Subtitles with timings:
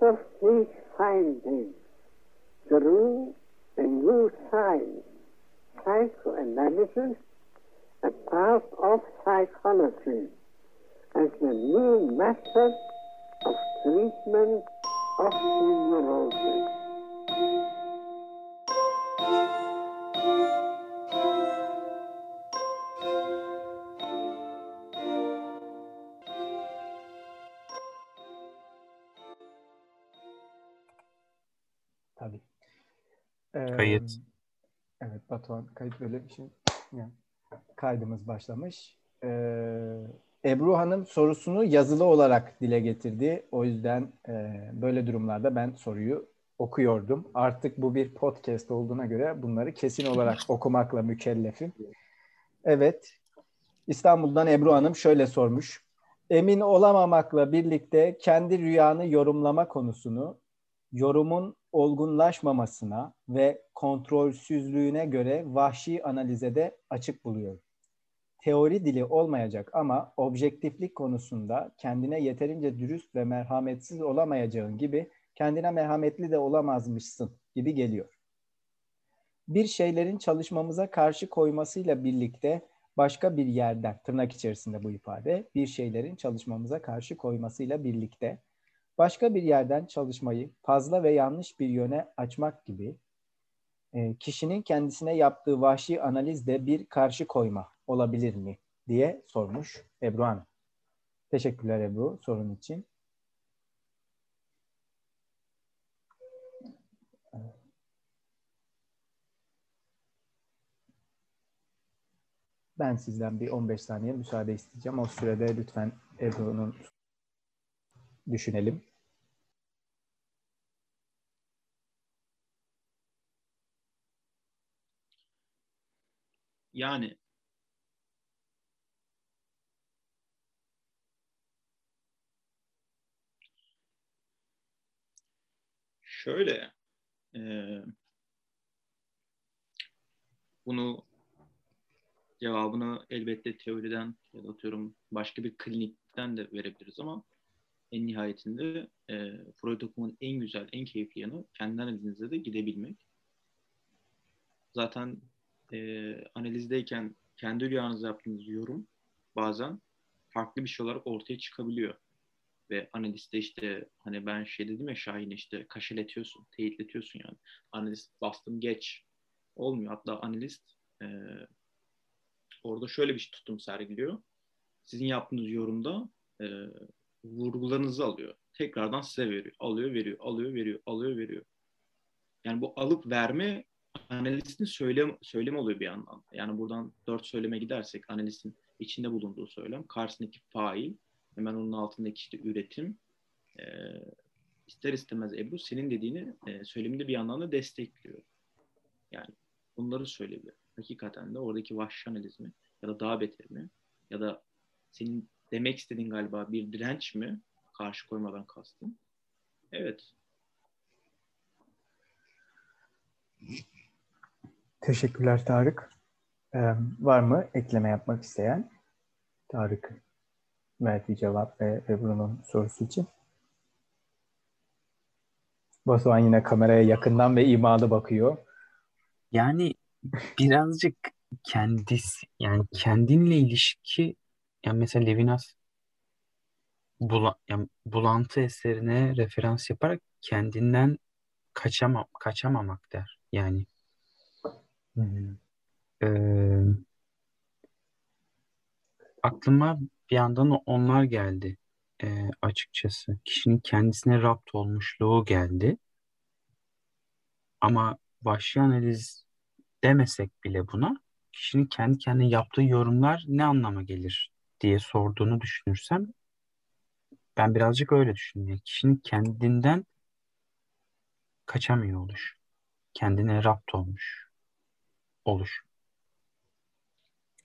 [0.00, 1.74] of these findings
[2.68, 3.34] through
[3.76, 5.04] the new science,
[5.84, 7.16] psychoanalysis,
[8.02, 10.28] a part of psychology,
[11.14, 12.74] as the new method
[13.44, 13.54] of
[13.84, 14.64] treatment
[15.18, 16.75] of neurosis.
[35.36, 36.44] Batuhan kayıt böyle bir şey.
[36.92, 37.10] Yani
[37.76, 38.96] kaydımız başlamış.
[39.24, 39.28] Ee,
[40.44, 43.46] Ebru Hanım sorusunu yazılı olarak dile getirdi.
[43.52, 46.28] O yüzden e, böyle durumlarda ben soruyu
[46.58, 47.28] okuyordum.
[47.34, 51.72] Artık bu bir podcast olduğuna göre bunları kesin olarak okumakla mükellefim.
[52.64, 53.14] Evet.
[53.86, 55.84] İstanbul'dan Ebru Hanım şöyle sormuş.
[56.30, 60.36] Emin olamamakla birlikte kendi rüyanı yorumlama konusunu
[60.92, 67.60] yorumun olgunlaşmamasına ve kontrolsüzlüğüne göre vahşi analize de açık buluyorum.
[68.44, 76.30] Teori dili olmayacak ama objektiflik konusunda kendine yeterince dürüst ve merhametsiz olamayacağın gibi kendine merhametli
[76.30, 78.08] de olamazmışsın gibi geliyor.
[79.48, 86.16] Bir şeylerin çalışmamıza karşı koymasıyla birlikte başka bir yerden, tırnak içerisinde bu ifade, bir şeylerin
[86.16, 88.42] çalışmamıza karşı koymasıyla birlikte
[88.98, 92.96] başka bir yerden çalışmayı fazla ve yanlış bir yöne açmak gibi
[93.92, 98.58] e, kişinin kendisine yaptığı vahşi analiz de bir karşı koyma olabilir mi
[98.88, 100.46] diye sormuş Ebru Hanım.
[101.30, 102.86] Teşekkürler Ebru sorun için.
[112.78, 114.98] Ben sizden bir 15 saniye müsaade isteyeceğim.
[114.98, 116.76] O sürede lütfen Ebru'nun
[118.30, 118.85] düşünelim.
[126.76, 127.16] Yani
[136.02, 136.72] şöyle
[137.34, 137.40] e,
[140.66, 141.04] bunu
[142.40, 147.24] cevabını elbette teoriden ya da atıyorum başka bir klinikten de verebiliriz ama
[147.92, 153.06] en nihayetinde e, Freud okumanın en güzel, en keyifli yanı kendi analizinizde de gidebilmek.
[154.74, 155.20] Zaten
[155.72, 158.88] e, analizdeyken kendi rüyanızda yaptığınız yorum
[159.36, 159.80] bazen
[160.28, 161.94] farklı bir şey olarak ortaya çıkabiliyor.
[162.70, 167.38] Ve analiste işte hani ben şey dedim ya Şahin işte kaşeletiyorsun, teyitletiyorsun yani.
[167.72, 169.04] Analist bastım geç
[169.56, 169.90] olmuyor.
[169.90, 170.62] Hatta analist
[171.02, 171.06] e,
[172.64, 174.22] orada şöyle bir tutum sergiliyor.
[174.84, 176.08] Sizin yaptığınız yorumda
[176.40, 176.46] e,
[177.24, 178.34] vurgularınızı alıyor.
[178.52, 179.54] Tekrardan size veriyor.
[179.58, 181.44] Alıyor, veriyor, alıyor, veriyor, alıyor, veriyor.
[182.44, 183.64] Yani bu alıp verme
[184.08, 186.22] analistin söylem, söylemi oluyor bir yandan.
[186.32, 190.94] Yani buradan dört söyleme gidersek analistin içinde bulunduğu söylem, karşısındaki fail,
[191.34, 192.98] hemen onun altındaki işte üretim,
[193.58, 193.64] e,
[194.66, 198.22] ister istemez Ebru senin dediğini e, söyleminde bir yandan da destekliyor.
[199.12, 199.34] Yani
[199.76, 200.54] bunları söyleyebilir.
[200.76, 202.52] Hakikaten de oradaki vahşi analizmi
[202.82, 203.70] ya da daha beter mi
[204.10, 204.42] ya da
[204.90, 207.40] senin demek istediğin galiba bir direnç mi
[207.72, 208.98] karşı koymadan kastım.
[209.72, 210.12] Evet.
[214.86, 215.90] Teşekkürler Tarık.
[216.54, 218.70] Ee, var mı ekleme yapmak isteyen?
[219.48, 219.92] Tarık
[220.80, 223.06] verdiği cevap ve Ebru'nun sorusu için.
[225.86, 228.36] Batuhan yine kameraya yakından ve imalı bakıyor.
[229.32, 229.74] Yani
[230.38, 230.96] birazcık
[231.44, 234.16] kendisi yani kendinle ilişki
[234.66, 235.52] yani mesela Levinas
[237.00, 240.98] bula, yani bulantı eserine referans yaparak kendinden
[241.54, 243.18] kaçamam kaçamamak der.
[243.32, 243.66] Yani
[246.02, 246.06] e,
[249.22, 249.78] aklıma
[250.10, 251.56] bir yandan onlar geldi
[252.02, 253.18] e, açıkçası.
[253.24, 255.76] Kişinin kendisine rapt olmuşluğu geldi.
[257.60, 259.24] Ama vahşi analiz
[259.84, 260.94] demesek bile buna
[261.32, 266.06] kişinin kendi kendine yaptığı yorumlar ne anlama gelir diye sorduğunu düşünürsem
[267.36, 268.62] ben birazcık öyle düşünüyorum.
[268.64, 269.86] kişinin kendinden
[271.46, 272.36] kaçamıyor oluş.
[272.94, 274.25] Kendine rapt olmuş
[275.28, 275.62] oluş.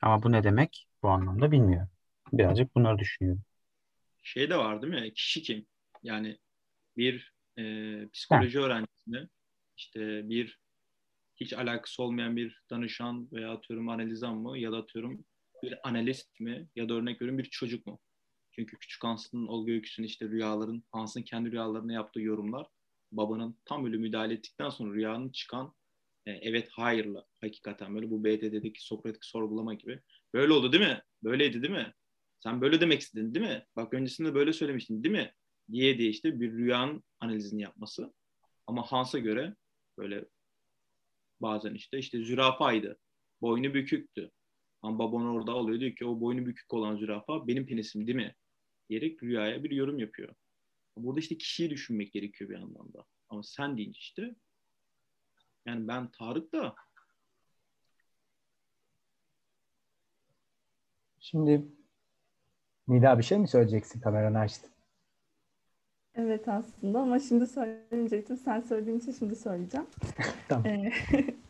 [0.01, 1.89] Ama bu ne demek bu anlamda bilmiyorum.
[2.33, 3.43] Birazcık bunları düşünüyorum.
[4.21, 5.13] Şey de var değil mi?
[5.13, 5.65] Kişi kim?
[6.03, 6.37] Yani
[6.97, 7.63] bir e,
[8.13, 8.65] psikoloji ha.
[8.65, 9.27] öğrencisine
[9.77, 10.59] işte bir
[11.35, 15.25] hiç alakası olmayan bir danışan veya atıyorum analizan mı ya da atıyorum
[15.63, 17.99] bir analist mi ya da örnek veriyorum bir çocuk mu?
[18.51, 22.67] Çünkü küçük Hans'ın Olga Öyküsü'nün işte rüyaların, Hans'ın kendi rüyalarına yaptığı yorumlar
[23.11, 25.73] babanın tam öyle müdahale ettikten sonra rüyanın çıkan
[26.25, 29.99] e, evet hayırla hakikaten böyle bu BDD'deki Sokratik sorgulama gibi.
[30.33, 31.01] Böyle oldu değil mi?
[31.23, 31.93] Böyleydi değil mi?
[32.39, 33.65] Sen böyle demek istedin değil mi?
[33.75, 35.33] Bak öncesinde böyle söylemiştin değil mi?
[35.71, 38.13] Diye diye işte bir rüyanın analizini yapması.
[38.67, 39.55] Ama Hans'a göre
[39.97, 40.25] böyle
[41.41, 42.99] bazen işte işte zürafaydı.
[43.41, 44.31] Boynu büküktü.
[44.81, 48.35] Ama baban orada alıyor diyor ki o boynu bükük olan zürafa benim penisim değil mi?
[48.89, 50.35] Diyerek rüyaya bir yorum yapıyor.
[50.97, 53.05] Burada işte kişiyi düşünmek gerekiyor bir yandan da.
[53.29, 54.35] Ama sen deyince işte
[55.65, 56.75] yani ben Tarık da
[61.19, 61.65] Şimdi
[62.87, 64.01] Nida bir şey mi söyleyeceksin?
[64.01, 64.71] Kameranı açtın.
[66.15, 68.37] Evet aslında ama şimdi söylemeyecektim.
[68.37, 69.87] Sen söylediğin için şimdi söyleyeceğim.
[70.49, 70.65] Tamam.
[70.65, 70.91] Ee,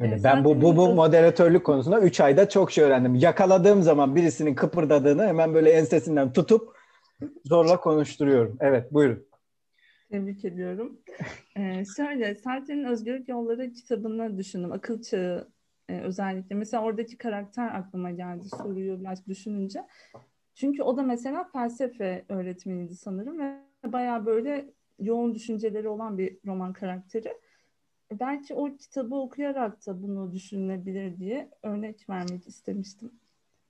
[0.00, 0.12] Öyle.
[0.12, 3.14] Evet, ben bu, bu, bu moderatörlük konusunda 3 ayda çok şey öğrendim.
[3.14, 6.76] Yakaladığım zaman birisinin kıpırdadığını hemen böyle ensesinden tutup
[7.44, 8.56] zorla konuşturuyorum.
[8.60, 9.26] Evet buyurun.
[10.14, 10.98] Tebrik ediyorum.
[11.56, 14.72] Ee, şöyle, Sartre'nin Özgürlük Yolları kitabını düşündüm.
[14.72, 15.48] Akıl çağı
[15.88, 16.54] e, özellikle.
[16.54, 19.86] Mesela oradaki karakter aklıma geldi soruyu biraz düşününce.
[20.54, 24.70] Çünkü o da mesela felsefe öğretmeniydi sanırım ve bayağı böyle
[25.00, 27.28] yoğun düşünceleri olan bir roman karakteri.
[28.12, 33.12] E, Belki o kitabı okuyarak da bunu düşünülebilir diye örnek vermek istemiştim.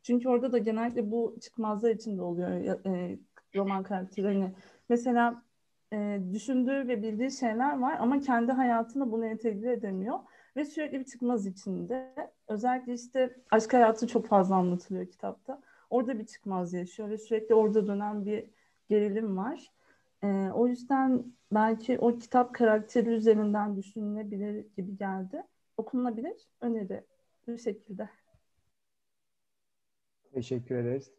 [0.02, 2.50] Çünkü orada da genellikle bu çıkmazlar içinde oluyor
[2.86, 3.18] e,
[3.54, 4.26] roman karakteri.
[4.26, 4.52] Hani
[4.88, 5.42] mesela
[5.94, 10.18] e, düşündüğü ve bildiği şeyler var ama kendi hayatına bunu entegre edemiyor
[10.56, 12.14] ve sürekli bir çıkmaz içinde.
[12.48, 15.62] Özellikle işte aşk hayatı çok fazla anlatılıyor kitapta.
[15.90, 18.44] Orada bir çıkmaz yaşıyor ve sürekli orada dönen bir
[18.88, 19.70] gerilim var.
[20.22, 25.42] E, o yüzden belki o kitap karakteri üzerinden düşünülebilir gibi geldi.
[25.76, 27.04] Okunabilir, öneri
[27.46, 28.08] bu şekilde.
[30.32, 31.12] Teşekkür ederiz.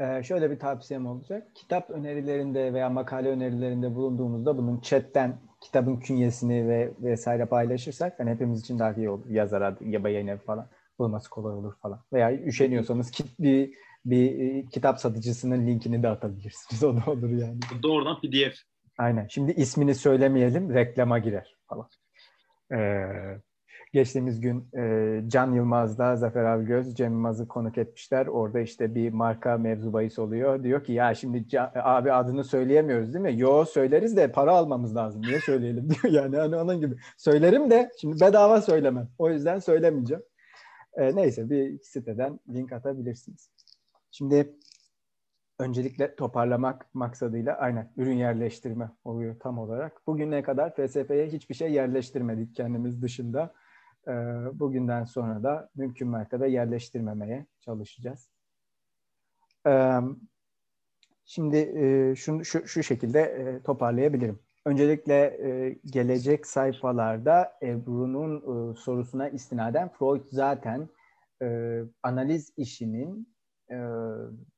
[0.00, 1.48] Ee, şöyle bir tavsiyem olacak.
[1.54, 8.60] Kitap önerilerinde veya makale önerilerinde bulunduğumuzda bunun chatten kitabın künyesini ve vesaire paylaşırsak hani hepimiz
[8.60, 9.30] için daha iyi olur.
[9.30, 12.00] Yazar adı ya yayın evi falan bulması kolay olur falan.
[12.12, 16.84] Veya üşeniyorsanız kit, bir bir e, kitap satıcısının linkini de atabilirsiniz.
[16.84, 17.58] O da olur yani.
[17.82, 18.56] doğrudan PDF.
[18.98, 19.26] Aynen.
[19.26, 21.88] Şimdi ismini söylemeyelim, reklama girer falan.
[22.72, 23.40] Ee,
[23.92, 28.26] geçtiğimiz gün e, Can Yılmaz'da Zafer Algöz, Cem Yılmaz'ı konuk etmişler.
[28.26, 30.62] Orada işte bir marka mevzu bahis oluyor.
[30.62, 33.40] Diyor ki ya şimdi Can- abi adını söyleyemiyoruz değil mi?
[33.40, 35.22] Yo söyleriz de para almamız lazım.
[35.22, 36.36] Niye söyleyelim diyor yani.
[36.36, 36.96] Hani onun gibi.
[37.16, 39.08] Söylerim de şimdi bedava söylemem.
[39.18, 40.22] O yüzden söylemeyeceğim.
[40.96, 43.50] Ee, neyse bir siteden link atabilirsiniz.
[44.10, 44.56] Şimdi
[45.58, 50.06] öncelikle toparlamak maksadıyla aynen ürün yerleştirme oluyor tam olarak.
[50.06, 53.54] Bugüne kadar felsefeye hiçbir şey yerleştirmedik kendimiz dışında.
[54.08, 54.12] Ee,
[54.52, 58.28] bugünden sonra da mümkün mertebe yerleştirmemeye çalışacağız.
[59.66, 60.00] Ee,
[61.24, 64.38] şimdi e, şunu, şu, şu şekilde e, toparlayabilirim.
[64.64, 70.88] Öncelikle e, gelecek sayfalarda Ebru'nun e, sorusuna istinaden Freud zaten
[71.42, 73.36] e, analiz işinin
[73.70, 73.76] e,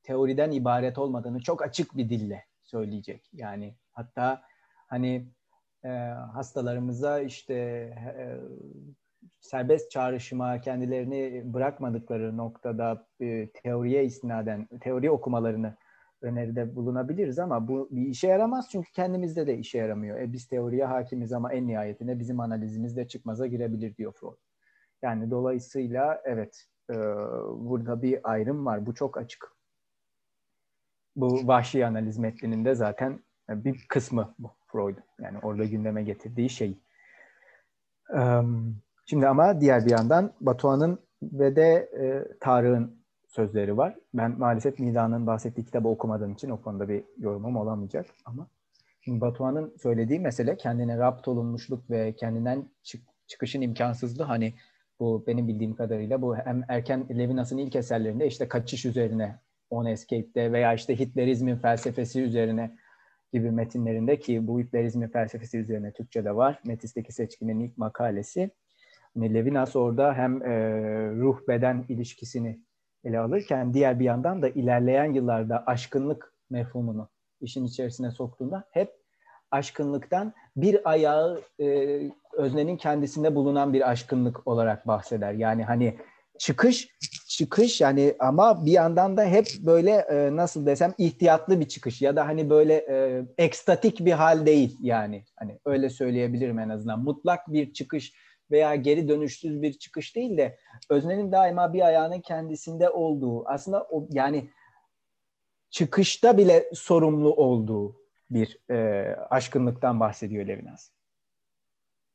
[0.03, 3.31] teoriden ibaret olmadığını çok açık bir dille söyleyecek.
[3.33, 4.43] Yani hatta
[4.87, 5.29] hani
[5.85, 5.89] e,
[6.33, 8.39] hastalarımıza işte e,
[9.41, 15.77] serbest çağrışıma kendilerini bırakmadıkları noktada e, teoriye istinaden teori okumalarını
[16.23, 20.21] öneride bulunabiliriz ama bu bir işe yaramaz çünkü kendimizde de işe yaramıyor.
[20.21, 24.39] E, biz teoriye hakimiz ama en nihayetinde bizim analizimiz de çıkmaza girebilir diyor Freud.
[25.03, 26.95] Yani dolayısıyla evet e,
[27.49, 28.87] burada bir ayrım var.
[28.87, 29.53] Bu çok açık.
[31.17, 34.97] Bu vahşi analiz metninin de zaten bir kısmı bu Freud.
[35.21, 36.79] Yani orada gündeme getirdiği şey.
[38.15, 38.21] E,
[39.11, 42.99] şimdi ama diğer bir yandan Batuhan'ın ve de e, Tarık'ın
[43.29, 43.97] sözleri var.
[44.15, 48.49] Ben maalesef Nida'nın bahsettiği kitabı okumadığım için o konuda bir yorumum olamayacak ama
[49.01, 54.55] şimdi Batuhan'ın söylediği mesele kendine rapt olunmuşluk ve kendinden çık- çıkışın imkansızlığı hani
[55.01, 60.53] bu benim bildiğim kadarıyla bu hem erken Levinas'ın ilk eserlerinde işte kaçış üzerine On Escape'de
[60.53, 62.77] veya işte Hitlerizmin felsefesi üzerine
[63.33, 66.61] gibi metinlerinde ki bu Hitlerizmin felsefesi üzerine Türkçe'de var.
[66.65, 68.51] Metis'teki seçkinin ilk makalesi.
[69.19, 70.51] Yani Levinas orada hem e,
[71.11, 72.61] ruh beden ilişkisini
[73.05, 77.09] ele alırken diğer bir yandan da ilerleyen yıllarda aşkınlık mefhumunu
[77.41, 78.95] işin içerisine soktuğunda hep
[79.51, 81.67] aşkınlıktan bir ayağı e,
[82.33, 85.33] öznenin kendisinde bulunan bir aşkınlık olarak bahseder.
[85.33, 85.99] Yani hani
[86.39, 86.89] çıkış
[87.29, 92.17] çıkış yani ama bir yandan da hep böyle e, nasıl desem ihtiyatlı bir çıkış ya
[92.17, 97.53] da hani böyle e, ekstatik bir hal değil yani hani öyle söyleyebilirim en azından mutlak
[97.53, 98.13] bir çıkış
[98.51, 100.59] veya geri dönüşsüz bir çıkış değil de
[100.91, 104.51] öznenin daima bir ayağının kendisinde olduğu aslında o yani
[105.71, 107.97] çıkışta bile sorumlu olduğu
[108.31, 110.91] bir e, aşkınlıktan bahsediyor Levinas.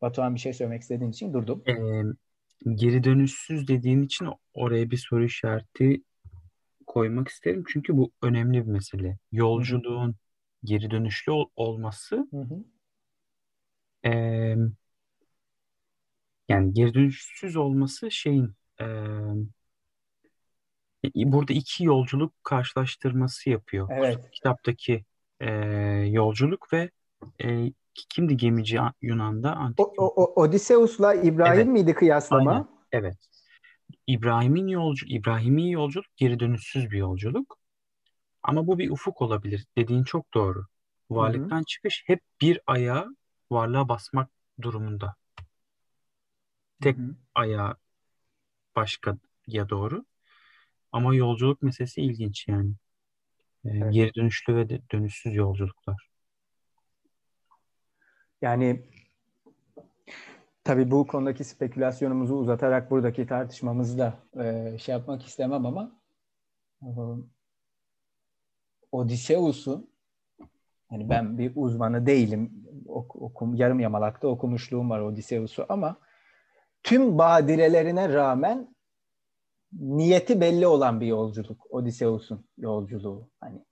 [0.02, 1.63] Batuhan bir şey söylemek istediğin için durdum.
[1.68, 6.04] Ee, geri dönüşsüz dediğin için oraya bir soru işareti
[6.88, 7.63] koymak isterim.
[7.68, 9.18] Çünkü bu önemli bir mesele.
[9.32, 10.16] Yolculuğun
[10.63, 12.63] geri dönüşlü ol- olması Hı hı.
[16.50, 18.88] Yani geri dönüşsüz olması şeyin eee,
[21.16, 23.88] burada iki yolculuk karşılaştırması yapıyor.
[23.92, 24.32] Evet.
[24.32, 25.06] Kitaptaki
[25.42, 26.90] eee, yolculuk ve
[27.40, 27.74] eee,
[28.10, 29.56] kimdi gemici Yunan'da?
[29.56, 31.68] Antik O, o, Odysseus'la İbrahim Evet.
[31.68, 32.52] miydi kıyaslama?
[32.52, 32.68] Aynen.
[32.92, 33.18] Evet.
[34.08, 37.58] İbrahim'in yolcu İbrahimi yolculuk geri dönüşsüz bir yolculuk.
[38.44, 39.66] Ama bu bir ufuk olabilir.
[39.78, 40.66] Dediğin çok doğru.
[41.10, 43.08] Varlıktan çıkış hep bir ayağa
[43.52, 44.30] varlığa basmak
[44.62, 45.16] durumunda.
[46.82, 47.15] Tek Hı hı.
[47.36, 47.75] ayağı
[48.75, 50.06] başkaya doğru.
[50.92, 52.72] Ama yolculuk meselesi ilginç yani.
[53.65, 53.94] Ee, Evet.
[53.94, 56.10] Geri dönüşlü ve de- dönüşsüz yolculuklar.
[58.42, 58.86] Yani
[60.63, 66.01] tabii bu konudaki spekülasyonumuzu uzatarak buradaki tartışmamızı da e, şey yapmak istemem ama
[66.82, 66.88] e,
[68.92, 69.89] Odysseus'un
[70.89, 72.68] hani ben bir uzmanı değilim.
[72.88, 75.98] Ok, okum, yarım yamalakta okumuşluğum var Odysseus'u ama
[76.84, 78.75] tüm badirelerine rağmen
[79.72, 81.68] niyeti belli olan bir yolculuk.
[81.70, 83.30] Odysseus'un yolculuğu.
[83.40, 83.66] Hani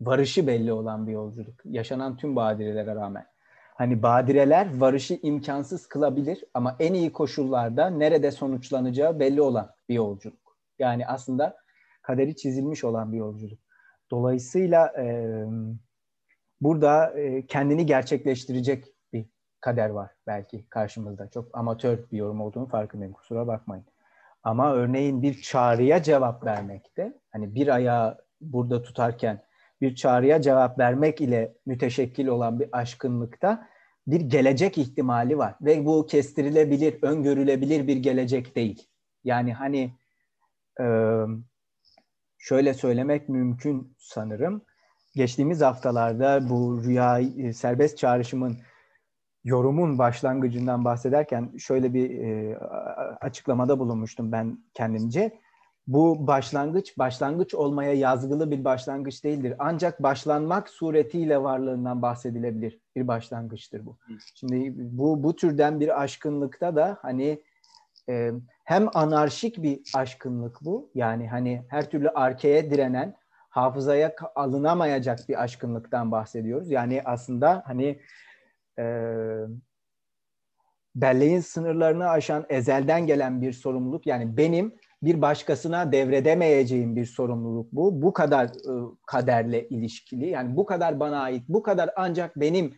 [0.00, 1.60] varışı belli olan bir yolculuk.
[1.64, 3.26] Yaşanan tüm badirelere rağmen.
[3.74, 10.56] Hani badireler varışı imkansız kılabilir ama en iyi koşullarda nerede sonuçlanacağı belli olan bir yolculuk.
[10.78, 11.56] Yani aslında
[12.02, 13.58] kaderi çizilmiş olan bir yolculuk.
[14.10, 15.44] Dolayısıyla e,
[16.60, 18.84] burada e, kendini gerçekleştirecek
[19.60, 21.30] kader var belki karşımızda.
[21.30, 23.12] Çok amatör bir yorum olduğunu farkındayım.
[23.12, 23.84] Kusura bakmayın.
[24.42, 29.42] Ama örneğin bir çağrıya cevap vermekte, hani bir ayağı burada tutarken
[29.80, 33.68] bir çağrıya cevap vermek ile müteşekkil olan bir aşkınlıkta
[34.06, 35.54] bir gelecek ihtimali var.
[35.60, 38.88] Ve bu kestirilebilir, öngörülebilir bir gelecek değil.
[39.24, 39.94] Yani hani
[42.38, 44.62] şöyle söylemek mümkün sanırım.
[45.14, 47.20] Geçtiğimiz haftalarda bu rüya
[47.52, 48.58] serbest çağrışımın
[49.44, 52.58] yorumun başlangıcından bahsederken şöyle bir e,
[53.20, 55.40] açıklamada bulunmuştum ben kendimce.
[55.86, 59.54] Bu başlangıç başlangıç olmaya yazgılı bir başlangıç değildir.
[59.58, 63.98] Ancak başlanmak suretiyle varlığından bahsedilebilir bir başlangıçtır bu.
[64.34, 67.42] Şimdi bu bu türden bir aşkınlıkta da hani
[68.08, 68.30] e,
[68.64, 70.90] hem anarşik bir aşkınlık bu.
[70.94, 73.14] Yani hani her türlü arkeye direnen,
[73.48, 76.70] hafızaya alınamayacak bir aşkınlıktan bahsediyoruz.
[76.70, 78.00] Yani aslında hani
[78.78, 78.84] e,
[80.94, 84.06] belleğin sınırlarını aşan ezelden gelen bir sorumluluk.
[84.06, 88.02] Yani benim bir başkasına devredemeyeceğim bir sorumluluk bu.
[88.02, 88.72] Bu kadar e,
[89.06, 90.28] kaderle ilişkili.
[90.28, 92.74] Yani bu kadar bana ait, bu kadar ancak benim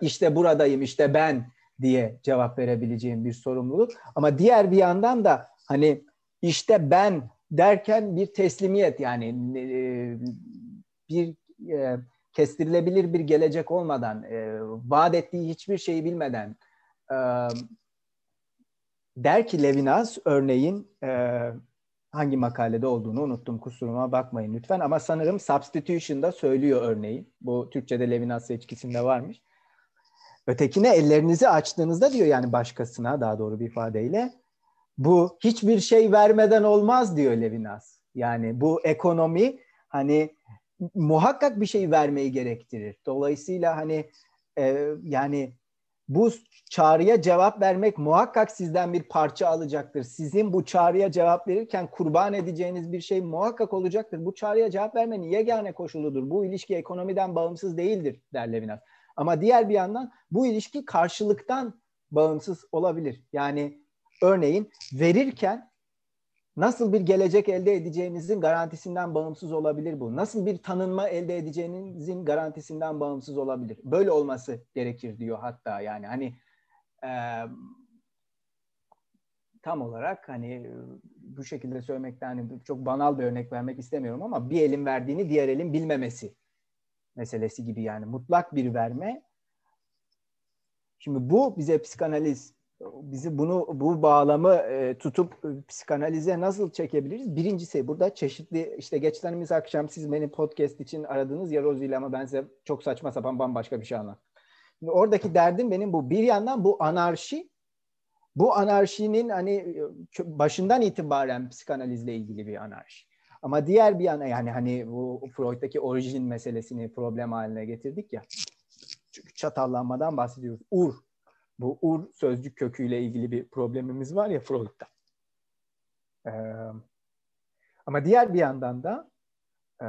[0.00, 1.46] işte buradayım, işte ben
[1.80, 3.90] diye cevap verebileceğim bir sorumluluk.
[4.14, 6.04] Ama diğer bir yandan da hani
[6.42, 9.64] işte ben derken bir teslimiyet yani e,
[11.08, 11.34] bir
[11.72, 11.96] e,
[12.32, 16.56] kestirilebilir bir gelecek olmadan, e, vaat ettiği hiçbir şeyi bilmeden
[17.10, 17.16] e,
[19.16, 21.40] der ki Levinas örneğin e,
[22.10, 27.32] hangi makalede olduğunu unuttum kusuruma bakmayın lütfen ama sanırım substitution'da söylüyor örneğin.
[27.40, 29.42] Bu Türkçe'de Levinas seçkisinde varmış.
[30.46, 34.32] Ötekine ellerinizi açtığınızda diyor yani başkasına daha doğru bir ifadeyle
[34.98, 37.98] bu hiçbir şey vermeden olmaz diyor Levinas.
[38.14, 39.58] Yani bu ekonomi
[39.88, 40.36] hani
[40.94, 42.96] muhakkak bir şey vermeyi gerektirir.
[43.06, 44.10] Dolayısıyla hani
[44.58, 45.54] e, yani
[46.08, 46.30] bu
[46.70, 50.02] çağrıya cevap vermek muhakkak sizden bir parça alacaktır.
[50.02, 54.24] Sizin bu çağrıya cevap verirken kurban edeceğiniz bir şey muhakkak olacaktır.
[54.24, 56.30] Bu çağrıya cevap vermenin yegane koşuludur.
[56.30, 58.80] Bu ilişki ekonomiden bağımsız değildir der Levinas.
[59.16, 63.22] Ama diğer bir yandan bu ilişki karşılıktan bağımsız olabilir.
[63.32, 63.82] Yani
[64.22, 65.71] örneğin verirken
[66.56, 70.16] nasıl bir gelecek elde edeceğinizin garantisinden bağımsız olabilir bu.
[70.16, 73.78] Nasıl bir tanınma elde edeceğinizin garantisinden bağımsız olabilir.
[73.84, 76.34] Böyle olması gerekir diyor hatta yani hani
[77.04, 77.10] e,
[79.62, 80.70] tam olarak hani
[81.16, 85.48] bu şekilde söylemekten hani çok banal bir örnek vermek istemiyorum ama bir elin verdiğini diğer
[85.48, 86.34] elin bilmemesi
[87.16, 89.22] meselesi gibi yani mutlak bir verme.
[90.98, 92.54] Şimdi bu bize psikanaliz
[93.02, 97.36] bizi bunu bu bağlamı e, tutup e, psikanalize nasıl çekebiliriz?
[97.36, 102.24] Birincisi burada çeşitli işte geçtiğimiz akşam siz beni podcast için aradınız ya Rozi ama ben
[102.24, 104.24] size çok saçma sapan bambaşka bir şey anlattım.
[104.82, 106.10] Oradaki derdim benim bu.
[106.10, 107.50] Bir yandan bu anarşi
[108.36, 109.76] bu anarşinin hani
[110.24, 113.06] başından itibaren psikanalizle ilgili bir anarşi.
[113.42, 118.22] Ama diğer bir yana yani hani bu Freud'daki orijin meselesini problem haline getirdik ya.
[119.12, 120.60] Çünkü çatallanmadan bahsediyoruz.
[120.70, 120.94] Ur.
[121.58, 124.86] Bu ur sözcük köküyle ilgili bir problemimiz var ya Freud'da.
[126.26, 126.32] Ee,
[127.86, 129.10] ama diğer bir yandan da
[129.82, 129.86] e,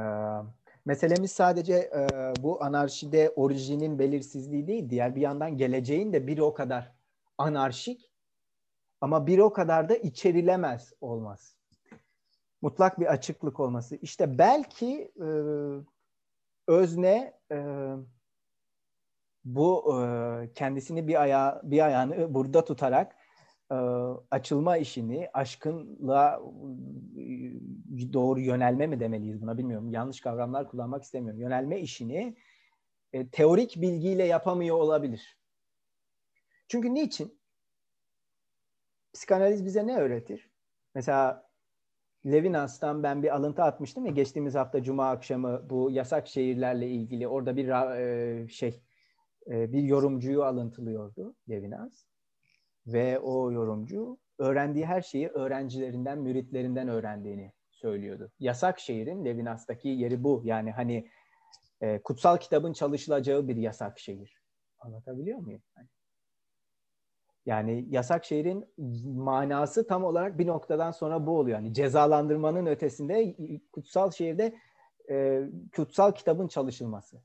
[0.84, 2.08] meselemiz sadece e,
[2.42, 4.90] bu anarşide orijinin belirsizliği değil.
[4.90, 6.92] Diğer bir yandan geleceğin de bir o kadar
[7.38, 8.10] anarşik
[9.00, 11.56] ama bir o kadar da içerilemez olmaz.
[12.62, 13.96] Mutlak bir açıklık olması.
[13.96, 15.28] İşte belki e,
[16.68, 17.56] özne e,
[19.44, 20.00] bu
[20.54, 23.16] kendisini bir ayağı bir ayağını burada tutarak
[24.30, 26.40] açılma işini aşkınla
[28.12, 29.90] doğru yönelme mi demeliyiz buna bilmiyorum.
[29.90, 31.40] Yanlış kavramlar kullanmak istemiyorum.
[31.40, 32.36] Yönelme işini
[33.32, 35.38] teorik bilgiyle yapamıyor olabilir.
[36.68, 37.38] Çünkü niçin?
[39.12, 40.50] Psikanaliz bize ne öğretir?
[40.94, 41.48] Mesela
[42.26, 47.56] Levinas'tan ben bir alıntı atmıştım ya geçtiğimiz hafta Cuma akşamı bu yasak şehirlerle ilgili orada
[47.56, 47.68] bir
[48.48, 48.80] şey
[49.46, 52.04] e, bir yorumcuyu alıntılıyordu Levinas
[52.86, 58.30] ve o yorumcu öğrendiği her şeyi öğrencilerinden, müritlerinden öğrendiğini söylüyordu.
[58.38, 60.42] Yasak şehrin Levinas'taki yeri bu.
[60.44, 61.10] Yani hani
[61.80, 64.42] e, kutsal kitabın çalışılacağı bir yasak şehir.
[64.78, 65.62] Anlatabiliyor muyum?
[65.74, 65.88] Hani,
[67.46, 68.66] yani yasak şehrin
[69.06, 71.58] manası tam olarak bir noktadan sonra bu oluyor.
[71.58, 73.36] Yani cezalandırmanın ötesinde
[73.72, 74.54] kutsal şehirde
[75.10, 75.42] e,
[75.76, 77.22] kutsal kitabın çalışılması.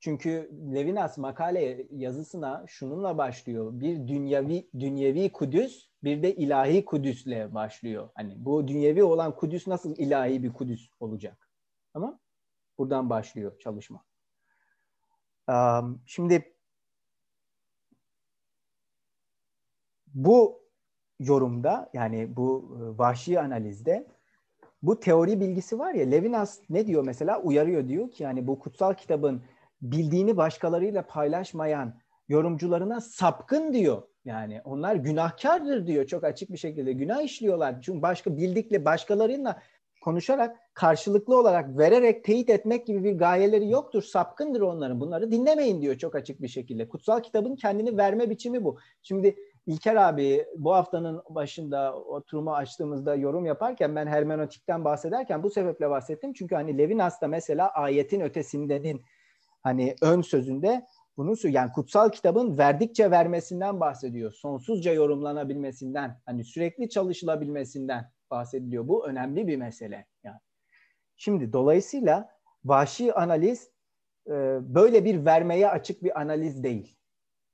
[0.00, 3.70] Çünkü Levinas makale yazısına şununla başlıyor.
[3.72, 8.08] Bir dünyevi dünyevi Kudüs, bir de ilahi Kudüs'le başlıyor.
[8.14, 11.50] Hani bu dünyevi olan Kudüs nasıl ilahi bir Kudüs olacak?
[11.94, 12.20] Ama
[12.78, 14.04] buradan başlıyor çalışma.
[15.48, 16.56] Um, şimdi
[20.14, 20.62] bu
[21.20, 24.06] yorumda yani bu e, vahşi analizde
[24.82, 28.94] bu teori bilgisi var ya Levinas ne diyor mesela uyarıyor diyor ki yani bu kutsal
[28.94, 29.42] kitabın
[29.82, 34.02] bildiğini başkalarıyla paylaşmayan yorumcularına sapkın diyor.
[34.24, 36.92] Yani onlar günahkardır diyor çok açık bir şekilde.
[36.92, 37.82] Günah işliyorlar.
[37.82, 39.62] Çünkü başka bildikle başkalarıyla
[40.00, 44.02] konuşarak karşılıklı olarak vererek teyit etmek gibi bir gayeleri yoktur.
[44.02, 45.00] Sapkındır onların.
[45.00, 46.88] Bunları dinlemeyin diyor çok açık bir şekilde.
[46.88, 48.78] Kutsal kitabın kendini verme biçimi bu.
[49.02, 55.90] Şimdi İlker abi bu haftanın başında oturumu açtığımızda yorum yaparken ben hermenötikten bahsederken bu sebeple
[55.90, 56.32] bahsettim.
[56.32, 59.02] Çünkü hani Levinas da mesela ayetin ötesindenin
[59.66, 64.32] hani ön sözünde bunu yani kutsal kitabın verdikçe vermesinden bahsediyor.
[64.32, 68.88] Sonsuzca yorumlanabilmesinden, hani sürekli çalışılabilmesinden bahsediliyor.
[68.88, 70.06] Bu önemli bir mesele.
[70.24, 70.38] Yani.
[71.16, 72.28] Şimdi dolayısıyla
[72.64, 73.70] vahşi analiz
[74.26, 74.32] e,
[74.74, 76.96] böyle bir vermeye açık bir analiz değil.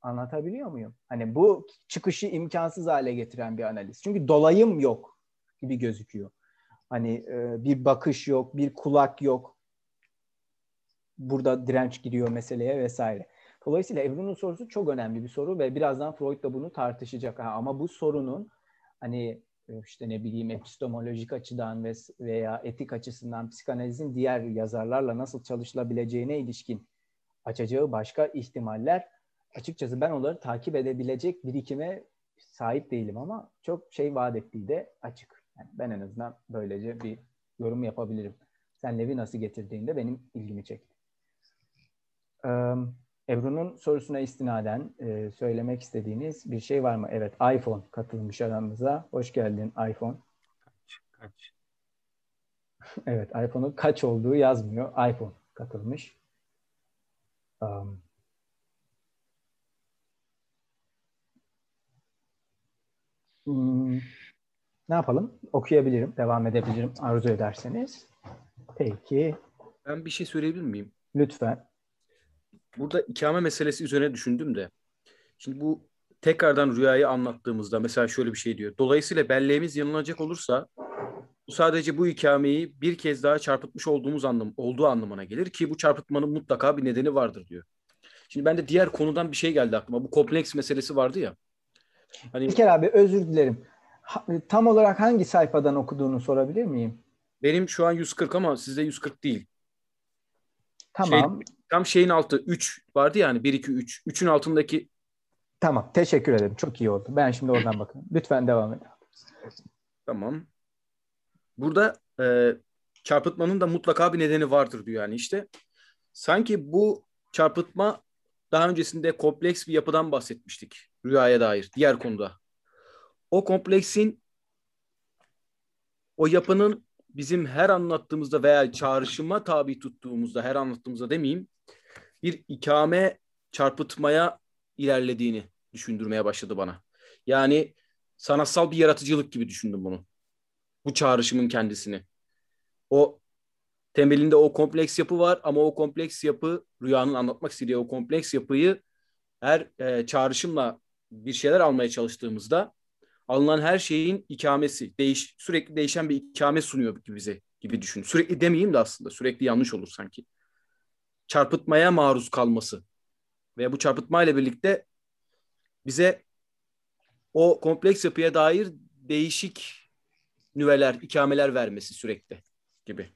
[0.03, 0.94] Anlatabiliyor muyum?
[1.09, 4.03] Hani bu çıkışı imkansız hale getiren bir analiz.
[4.03, 5.18] Çünkü dolayım yok
[5.62, 6.31] gibi gözüküyor.
[6.88, 9.52] Hani e, bir bakış yok, bir kulak yok
[11.18, 13.27] burada direnç giriyor meseleye vesaire.
[13.66, 17.38] Dolayısıyla Ebru'nun sorusu çok önemli bir soru ve birazdan Freud da bunu tartışacak.
[17.38, 18.48] Ha, ama bu sorunun
[19.01, 25.42] hani e, işte ne bileyim epistemolojik açıdan ve veya etik açısından psikanalizin diğer yazarlarla nasıl
[25.42, 26.88] çalışılabileceğine ilişkin
[27.44, 29.09] açacağı başka ihtimaller
[29.55, 32.05] açıkçası ben onları takip edebilecek birikime
[32.38, 35.44] sahip değilim ama çok şey vaat ettiği de açık.
[35.59, 37.18] Yani ben en azından böylece bir
[37.59, 38.35] yorum yapabilirim.
[38.77, 40.91] Sen Levi nasıl getirdiğinde benim ilgimi çekti.
[43.28, 47.09] Ebru'nun sorusuna istinaden e, söylemek istediğiniz bir şey var mı?
[47.11, 49.09] Evet, iPhone katılmış aramıza.
[49.11, 50.16] Hoş geldin iPhone.
[50.61, 51.00] Kaç?
[51.12, 51.52] Kaç?
[53.07, 55.09] evet, iPhone'un kaç olduğu yazmıyor.
[55.11, 56.16] iPhone katılmış.
[57.61, 58.02] Um,
[63.46, 63.98] hmm,
[64.88, 65.38] ne yapalım?
[65.52, 68.07] Okuyabilirim, devam edebilirim arzu ederseniz.
[68.76, 69.37] Peki.
[69.87, 70.92] Ben bir şey söyleyebilir miyim?
[71.14, 71.71] Lütfen
[72.78, 74.70] burada ikame meselesi üzerine düşündüm de.
[75.38, 75.88] Şimdi bu
[76.20, 78.74] tekrardan rüyayı anlattığımızda mesela şöyle bir şey diyor.
[78.78, 80.66] Dolayısıyla belleğimiz yanılacak olursa
[81.48, 85.76] bu sadece bu ikameyi bir kez daha çarpıtmış olduğumuz anlam olduğu anlamına gelir ki bu
[85.76, 87.64] çarpıtmanın mutlaka bir nedeni vardır diyor.
[88.28, 90.04] Şimdi ben de diğer konudan bir şey geldi aklıma.
[90.04, 91.37] Bu kompleks meselesi vardı ya.
[92.32, 93.64] Hani İlker abi özür dilerim.
[94.48, 96.98] Tam olarak hangi sayfadan okuduğunu sorabilir miyim?
[97.42, 99.46] Benim şu an 140 ama sizde 140 değil.
[100.92, 101.42] Tamam.
[101.46, 104.02] Şey, tam şeyin altı 3 vardı yani 1 2 3.
[104.06, 104.88] 3'ün altındaki
[105.61, 105.90] Tamam.
[105.94, 106.54] Teşekkür ederim.
[106.54, 107.06] Çok iyi oldu.
[107.08, 108.11] Ben şimdi oradan bakıyorum.
[108.14, 108.87] Lütfen devam edin.
[110.06, 110.46] Tamam.
[111.58, 112.56] Burada e,
[113.04, 115.46] çarpıtmanın da mutlaka bir nedeni vardır diyor yani işte.
[116.12, 118.02] Sanki bu çarpıtma
[118.52, 122.32] daha öncesinde kompleks bir yapıdan bahsetmiştik rüyaya dair diğer konuda.
[123.30, 124.22] O kompleksin
[126.16, 131.48] o yapının bizim her anlattığımızda veya çağrışıma tabi tuttuğumuzda her anlattığımızda demeyeyim
[132.22, 133.18] bir ikame
[133.52, 134.38] çarpıtmaya
[134.76, 136.82] ilerlediğini düşündürmeye başladı bana.
[137.26, 137.74] Yani
[138.16, 140.06] sanatsal bir yaratıcılık gibi düşündüm bunu.
[140.85, 142.02] Bu çağrışımın kendisini.
[142.90, 143.20] O
[143.94, 148.82] temelinde o kompleks yapı var ama o kompleks yapı rüyanın anlatmak istediği o kompleks yapıyı
[149.40, 150.80] her e, çağrışımla
[151.11, 152.72] bir şeyler almaya çalıştığımızda
[153.28, 158.02] alınan her şeyin ikamesi, değiş, sürekli değişen bir ikame sunuyor gibi bize gibi düşün.
[158.02, 160.24] Sürekli demeyeyim de aslında sürekli yanlış olur sanki.
[161.33, 162.85] Çarpıtmaya maruz kalması
[163.59, 164.87] ve bu çarpıtmayla birlikte
[165.87, 166.23] bize
[167.35, 169.88] o kompleks yapıya dair değişik
[170.55, 172.45] nüveler, ikameler vermesi sürekli
[172.85, 173.12] gibi.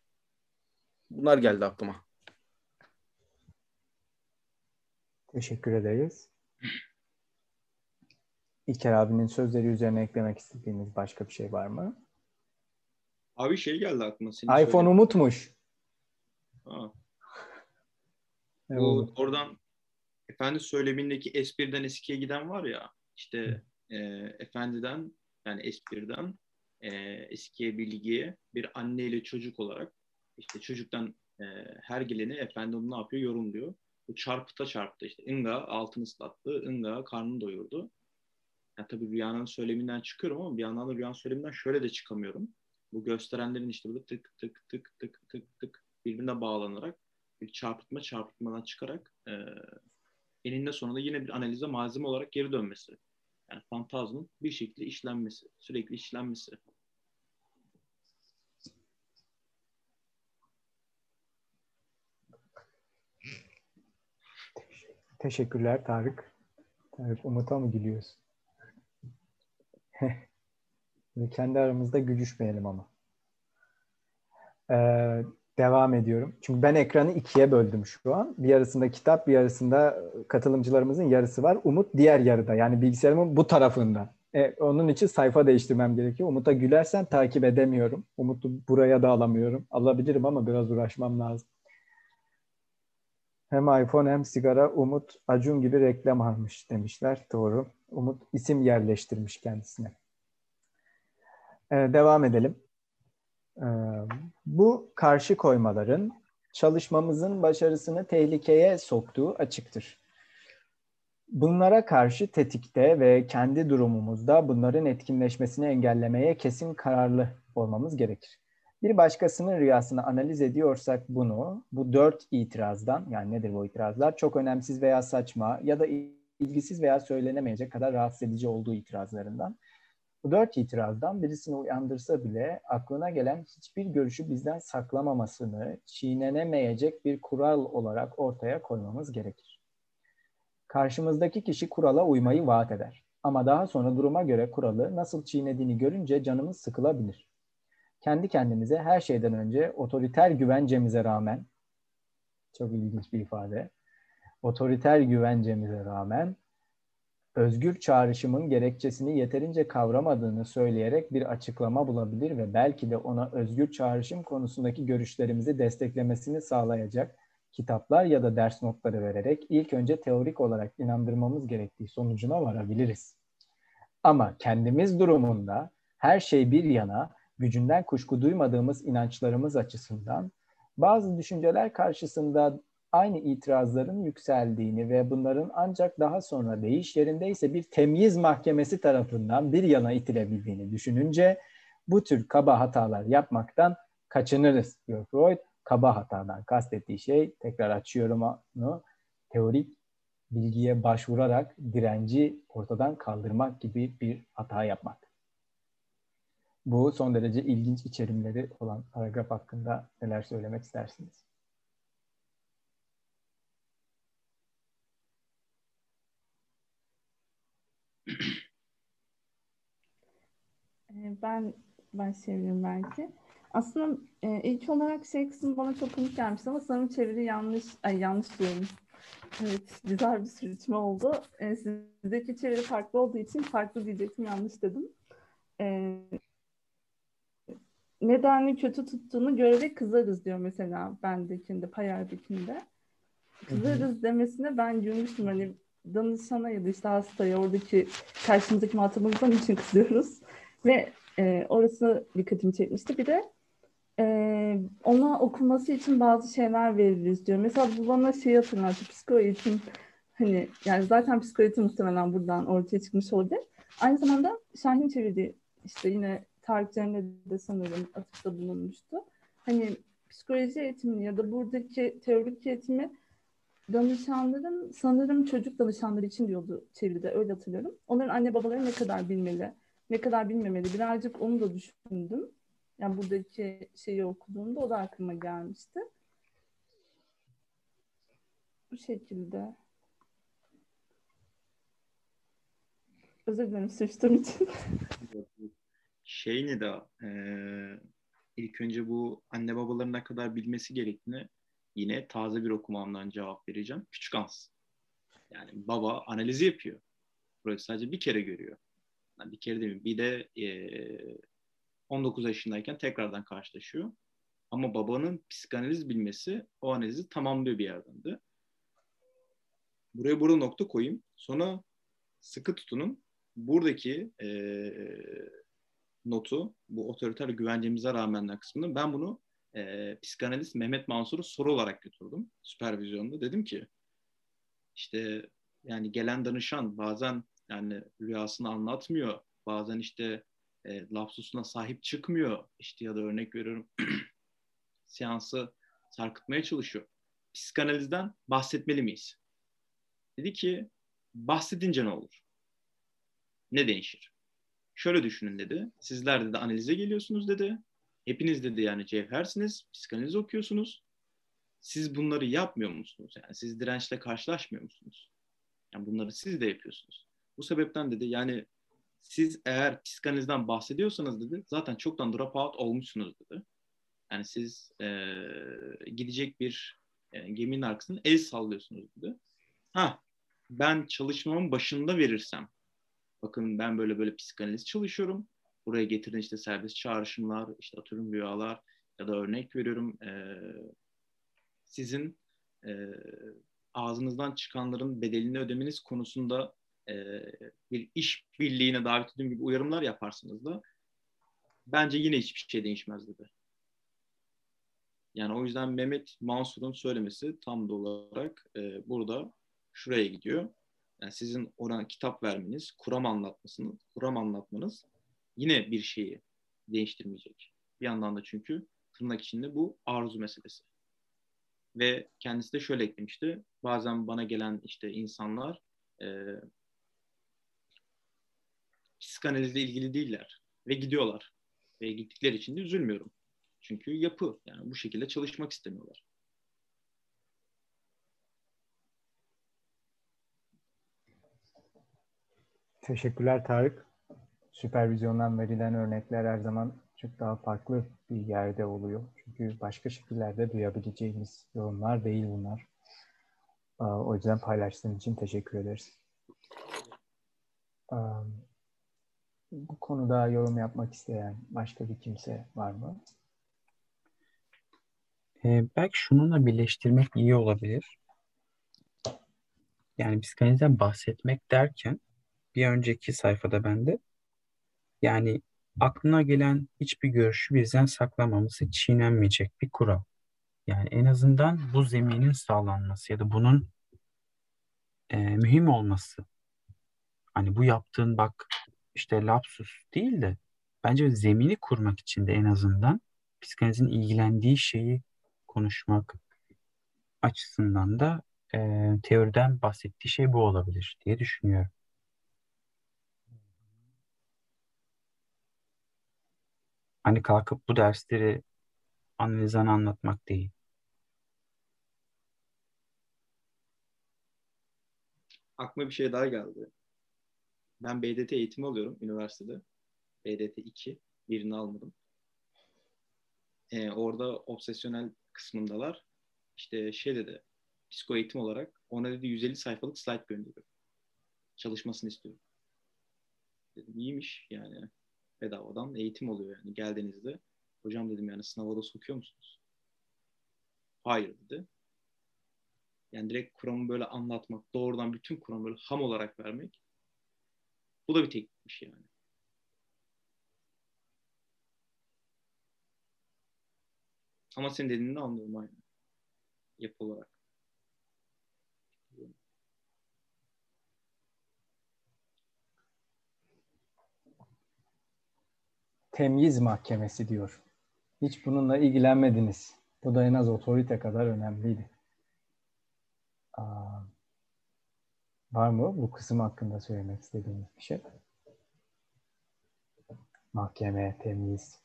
[1.10, 2.04] Bunlar geldi aklıma.
[5.26, 6.28] Teşekkür ederiz.
[8.66, 12.06] İlker abinin sözleri üzerine eklemek istediğiniz başka bir şey var mı?
[13.36, 14.32] Abi şey geldi aklıma.
[14.32, 15.52] Senin iPhone söylediğin- umutmuş.
[16.64, 16.92] Ha,
[18.70, 19.12] bu oldu?
[19.16, 19.58] oradan
[20.28, 23.96] efendi söylemindeki espriden eskiye giden var ya işte e,
[24.38, 25.12] efendiden
[25.46, 26.38] yani espriden
[26.80, 26.90] e,
[27.30, 29.92] eskiye bilgiye bir anne ile çocuk olarak
[30.36, 31.44] işte çocuktan e,
[31.82, 33.74] her geleni efendi onu ne yapıyor yorumluyor.
[34.08, 35.22] Bu çarpıta çarptı işte.
[35.22, 36.62] Inga altını ıslattı.
[36.64, 37.90] Inga karnını doyurdu.
[38.78, 42.48] Yani tabii rüyanın söyleminden çıkıyorum ama bir yandan da rüyanın söyleminden şöyle de çıkamıyorum.
[42.92, 47.05] Bu gösterenlerin işte burada tık tık tık tık tık tık birbirine bağlanarak bir
[47.52, 49.32] çarpıtma çarpıtmadan çıkarak e,
[50.44, 52.96] eninde sonunda yine bir analize malzeme olarak geri dönmesi.
[53.50, 56.52] Yani fantazmın bir şekilde işlenmesi, sürekli işlenmesi.
[65.18, 66.32] Teşekkürler Tarık.
[66.92, 68.16] Tarık Umut'a mı gülüyorsun?
[71.30, 72.88] Kendi aramızda gülüşmeyelim ama.
[74.70, 75.24] Ee,
[75.58, 76.34] devam ediyorum.
[76.40, 78.34] Çünkü ben ekranı ikiye böldüm şu an.
[78.38, 81.58] Bir yarısında kitap, bir yarısında katılımcılarımızın yarısı var.
[81.64, 82.54] Umut diğer yarıda.
[82.54, 84.14] Yani bilgisayarımın bu tarafında.
[84.34, 86.28] E, onun için sayfa değiştirmem gerekiyor.
[86.28, 88.04] Umut'a gülersen takip edemiyorum.
[88.16, 89.66] Umut'u buraya da alamıyorum.
[89.70, 91.48] Alabilirim ama biraz uğraşmam lazım.
[93.50, 97.26] Hem iPhone hem sigara Umut Acun gibi reklam almış demişler.
[97.32, 97.66] Doğru.
[97.90, 99.92] Umut isim yerleştirmiş kendisine.
[101.72, 102.56] Ee, devam edelim.
[103.58, 103.66] Ee,
[104.46, 106.12] bu karşı koymaların
[106.52, 109.98] çalışmamızın başarısını tehlikeye soktuğu açıktır.
[111.28, 118.38] Bunlara karşı tetikte ve kendi durumumuzda bunların etkinleşmesini engellemeye kesin kararlı olmamız gerekir.
[118.82, 124.16] Bir başkasının rüyasını analiz ediyorsak bunu, bu dört itirazdan, yani nedir bu itirazlar?
[124.16, 125.86] Çok önemsiz veya saçma ya da
[126.40, 129.56] ilgisiz veya söylenemeyecek kadar rahatsız edici olduğu itirazlarından.
[130.26, 137.64] Bu dört itirazdan birisini uyandırsa bile aklına gelen hiçbir görüşü bizden saklamamasını çiğnenemeyecek bir kural
[137.64, 139.60] olarak ortaya koymamız gerekir.
[140.68, 143.04] Karşımızdaki kişi kurala uymayı vaat eder.
[143.22, 147.26] Ama daha sonra duruma göre kuralı nasıl çiğnediğini görünce canımız sıkılabilir
[148.00, 151.46] kendi kendimize her şeyden önce otoriter güvencemize rağmen
[152.58, 153.70] çok ilginç bir ifade.
[154.42, 156.36] Otoriter güvencemize rağmen
[157.36, 164.22] özgür çağrışımın gerekçesini yeterince kavramadığını söyleyerek bir açıklama bulabilir ve belki de ona özgür çağrışım
[164.22, 167.16] konusundaki görüşlerimizi desteklemesini sağlayacak
[167.52, 173.16] kitaplar ya da ders notları vererek ilk önce teorik olarak inandırmamız gerektiği sonucuna varabiliriz.
[174.02, 180.32] Ama kendimiz durumunda her şey bir yana gücünden kuşku duymadığımız inançlarımız açısından
[180.78, 182.60] bazı düşünceler karşısında
[182.96, 189.62] aynı itirazların yükseldiğini ve bunların ancak daha sonra değiş yerindeyse bir temyiz mahkemesi tarafından bir
[189.62, 191.40] yana itilebildiğini düşününce
[191.88, 193.76] bu tür kaba hatalar yapmaktan
[194.08, 195.38] kaçınırız diyor Freud.
[195.64, 198.82] Kaba hatadan kastettiği şey, tekrar açıyorum onu,
[199.30, 199.76] teorik
[200.30, 205.08] bilgiye başvurarak direnci ortadan kaldırmak gibi bir hata yapmak.
[206.66, 211.25] Bu son derece ilginç içerimleri olan paragraf hakkında neler söylemek istersiniz?
[221.04, 221.54] Ben
[221.92, 223.10] başlayabilirim belki.
[223.50, 227.98] Aslında e, ilk olarak şey kısmı bana çok komik gelmişti ama sanırım çeviri yanlış, ay
[227.98, 228.66] yanlış diyorum.
[229.42, 231.22] Evet, güzel bir sürütme oldu.
[231.38, 234.88] E, sizdeki çeviri farklı olduğu için farklı diyecektim, yanlış dedim.
[235.60, 235.96] E,
[238.02, 242.62] nedenli kötü tuttuğunu görerek kızarız diyor mesela bendekinde, Payer'dekinde.
[243.48, 245.26] Kızarız demesine ben gülmüştüm.
[245.26, 245.52] Hani
[245.94, 247.88] danışana ya da işte hastaya oradaki
[248.26, 250.20] karşımızdaki muhatabımızdan için kızıyoruz.
[250.66, 252.98] Ve e, orası dikkatimi çekmişti.
[252.98, 253.24] Bir de
[253.98, 257.38] e, ona okuması için bazı şeyler veririz diyor.
[257.38, 258.84] Mesela bu bana şey hatırlattı.
[258.88, 259.60] Psikoeğitim
[260.14, 263.40] hani yani zaten psikoeğitim muhtemelen buradan ortaya çıkmış olabilir.
[263.80, 268.96] Aynı zamanda Şahin çevirdi işte yine Tarık Cemre de sanırım atıfta bulunmuştu.
[269.38, 269.76] Hani
[270.10, 272.92] psikoloji eğitimi ya da buradaki teorik eğitimi
[273.72, 277.74] danışanların sanırım çocuk danışanları için diyordu çeviride öyle hatırlıyorum.
[277.88, 279.54] Onların anne babaları ne kadar bilmeli,
[279.90, 282.30] ne kadar bilmemeli birazcık onu da düşündüm.
[282.78, 285.80] Yani buradaki şeyi okuduğumda o da aklıma gelmişti.
[288.72, 289.56] Bu şekilde.
[293.26, 294.48] Özür dilerim sıçtığım için.
[296.04, 296.72] Şey ne de
[297.02, 297.08] e,
[298.36, 301.28] ilk önce bu anne babaların ne kadar bilmesi gerektiğini
[301.74, 303.86] yine taze bir okumamdan cevap vereceğim.
[303.90, 304.48] Küçük Hans.
[305.30, 306.80] Yani baba analizi yapıyor.
[307.44, 308.56] Burayı sadece bir kere görüyor.
[309.20, 309.84] Yani bir kere değil?
[309.84, 310.46] Bir de e,
[311.88, 313.92] 19 yaşındayken tekrardan karşılaşıyor.
[314.50, 318.20] Ama babanın psikanaliz bilmesi o analizi tamamlıyor bir yerden de.
[319.94, 321.02] Buraya burada nokta koyayım.
[321.16, 321.62] Sonra
[322.20, 323.02] sıkı tutunun.
[323.36, 324.28] Buradaki e,
[326.04, 329.20] notu, bu otoriter güvencemize rağmen kısmını ben bunu
[329.56, 333.20] e, psikanalist Mehmet Mansur'u soru olarak götürdüm süpervizyonda.
[333.20, 333.66] Dedim ki
[334.74, 335.30] işte
[335.64, 339.20] yani gelen danışan bazen yani rüyasını anlatmıyor.
[339.46, 340.24] Bazen işte
[340.64, 342.48] e, lapsusuna sahip çıkmıyor.
[342.58, 343.68] İşte ya da örnek veriyorum
[344.86, 345.54] seansı
[345.90, 346.86] sarkıtmaya çalışıyor.
[347.34, 349.16] Psikanalizden bahsetmeli miyiz?
[350.18, 350.70] Dedi ki
[351.14, 352.22] bahsedince ne olur?
[353.52, 354.12] Ne değişir?
[354.74, 355.70] Şöyle düşünün dedi.
[355.78, 357.58] Sizler dedi analize geliyorsunuz dedi.
[358.04, 359.62] Hepiniz dedi yani cevhersiniz.
[359.72, 360.84] Psikanaliz okuyorsunuz.
[361.60, 363.14] Siz bunları yapmıyor musunuz?
[363.22, 365.10] Yani siz dirençle karşılaşmıyor musunuz?
[365.74, 367.05] Yani bunları siz de yapıyorsunuz.
[367.38, 368.46] Bu sebepten dedi yani
[369.02, 373.42] siz eğer psikanalizden bahsediyorsanız dedi zaten çoktan drop out olmuşsunuz dedi.
[374.12, 375.14] Yani siz e,
[375.86, 376.80] gidecek bir
[377.12, 379.16] e, geminin arkasından el sallıyorsunuz dedi.
[379.72, 380.00] Ha
[380.50, 382.48] ben çalışmamın başında verirsem
[383.22, 385.28] bakın ben böyle böyle psikanaliz çalışıyorum.
[385.66, 388.60] Buraya getirin işte serbest çağrışımlar, işte atıyorum rüyalar
[389.00, 390.38] ya da örnek veriyorum e,
[391.64, 392.18] sizin
[392.66, 392.90] e,
[393.74, 396.54] ağzınızdan çıkanların bedelini ödemeniz konusunda
[396.88, 397.24] e,
[397.70, 400.62] bir iş birliğine davet ettiğim gibi uyarımlar yaparsınız da
[401.66, 403.30] bence yine hiçbir şey değişmez dedi.
[405.14, 409.32] Yani o yüzden Mehmet Mansur'un söylemesi tam da olarak e, burada
[409.72, 410.48] şuraya gidiyor.
[411.00, 414.84] Yani sizin ona kitap vermeniz, kuram anlatmasını, kuram anlatmanız
[415.36, 416.20] yine bir şeyi
[416.68, 417.52] değiştirmeyecek.
[417.80, 418.66] Bir yandan da çünkü
[418.98, 420.64] tırnak içinde bu arzu meselesi.
[421.76, 423.44] Ve kendisi de şöyle eklemişti.
[423.62, 425.58] Bazen bana gelen işte insanlar
[426.02, 426.26] e,
[429.00, 431.32] psikanalizle ilgili değiller ve gidiyorlar.
[431.80, 433.10] Ve gittikleri için de üzülmüyorum.
[433.60, 436.04] Çünkü yapı yani bu şekilde çalışmak istemiyorlar.
[442.82, 443.86] Teşekkürler Tarık.
[444.52, 449.08] Süpervizyondan verilen örnekler her zaman çok daha farklı bir yerde oluyor.
[449.16, 452.66] Çünkü başka şekillerde duyabileceğimiz yorumlar değil bunlar.
[453.78, 455.98] O yüzden paylaştığın için teşekkür ederiz.
[459.52, 463.00] Bu konuda yorum yapmak isteyen başka bir kimse var mı?
[465.44, 467.98] Ee, belki şununla birleştirmek iyi olabilir.
[469.98, 472.00] Yani psikanalizden bahsetmek derken
[472.54, 473.98] bir önceki sayfada bende
[475.02, 475.40] yani
[475.80, 480.02] aklına gelen hiçbir görüşü bizden saklamamız çiğnenmeyecek bir kural.
[480.66, 483.68] Yani en azından bu zeminin sağlanması ya da bunun
[485.10, 486.24] e, mühim olması.
[487.34, 488.46] Hani bu yaptığın bak
[488.96, 490.38] işte lapsus değil de
[490.84, 493.02] bence zemini kurmak için de en azından
[493.42, 495.02] psikanalizin ilgilendiği şeyi
[495.48, 496.14] konuşmak
[497.22, 498.22] açısından da
[498.54, 498.58] e,
[499.02, 501.70] teoriden bahsettiği şey bu olabilir diye düşünüyorum.
[507.02, 508.42] Hani kalkıp bu dersleri
[509.18, 510.50] analizden anlatmak değil.
[515.58, 516.70] Aklıma bir şey daha geldi.
[517.80, 519.60] Ben BDT eğitimi alıyorum üniversitede.
[520.24, 520.98] BDT 2.
[521.28, 521.94] Birini almadım.
[523.70, 526.04] Ee, orada obsesyonel kısmındalar.
[526.56, 527.42] İşte şey dedi,
[527.90, 530.66] psiko eğitim olarak ona dedi 150 sayfalık slide gönderiyor.
[531.56, 532.40] Çalışmasını istiyorum.
[533.76, 534.88] Dedim iyiymiş yani
[535.40, 537.38] bedavadan eğitim oluyor yani geldiğinizde.
[537.82, 539.60] Hocam dedim yani sınava da sokuyor musunuz?
[541.04, 541.66] Hayır dedi.
[543.12, 546.80] Yani direkt kuramı böyle anlatmak, doğrudan bütün kuramı böyle ham olarak vermek.
[548.08, 548.94] Bu da bir teknikmiş yani.
[554.56, 555.70] Ama senin dediğini de anlıyorum aynı.
[556.78, 557.28] Yapı olarak.
[566.12, 567.62] Temyiz mahkemesi diyor.
[568.22, 569.74] Hiç bununla ilgilenmediniz.
[570.04, 571.90] Bu da en az otorite kadar önemliydi.
[573.52, 574.00] Aa,
[575.52, 578.00] var mı bu kısım hakkında söylemek istediğiniz bir şey?
[580.52, 581.80] Mahkeme, temyiz.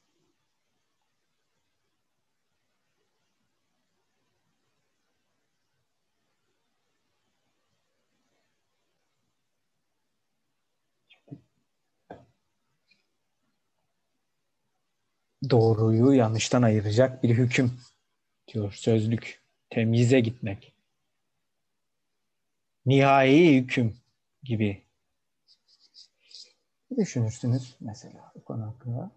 [15.50, 17.72] Doğruyu yanlıştan ayıracak bir hüküm
[18.48, 19.42] diyor sözlük.
[19.70, 20.71] Temyize gitmek.
[22.86, 23.98] Nihai hüküm
[24.44, 24.84] gibi.
[26.92, 29.12] Ne düşünürsünüz mesela bu konu hakkında?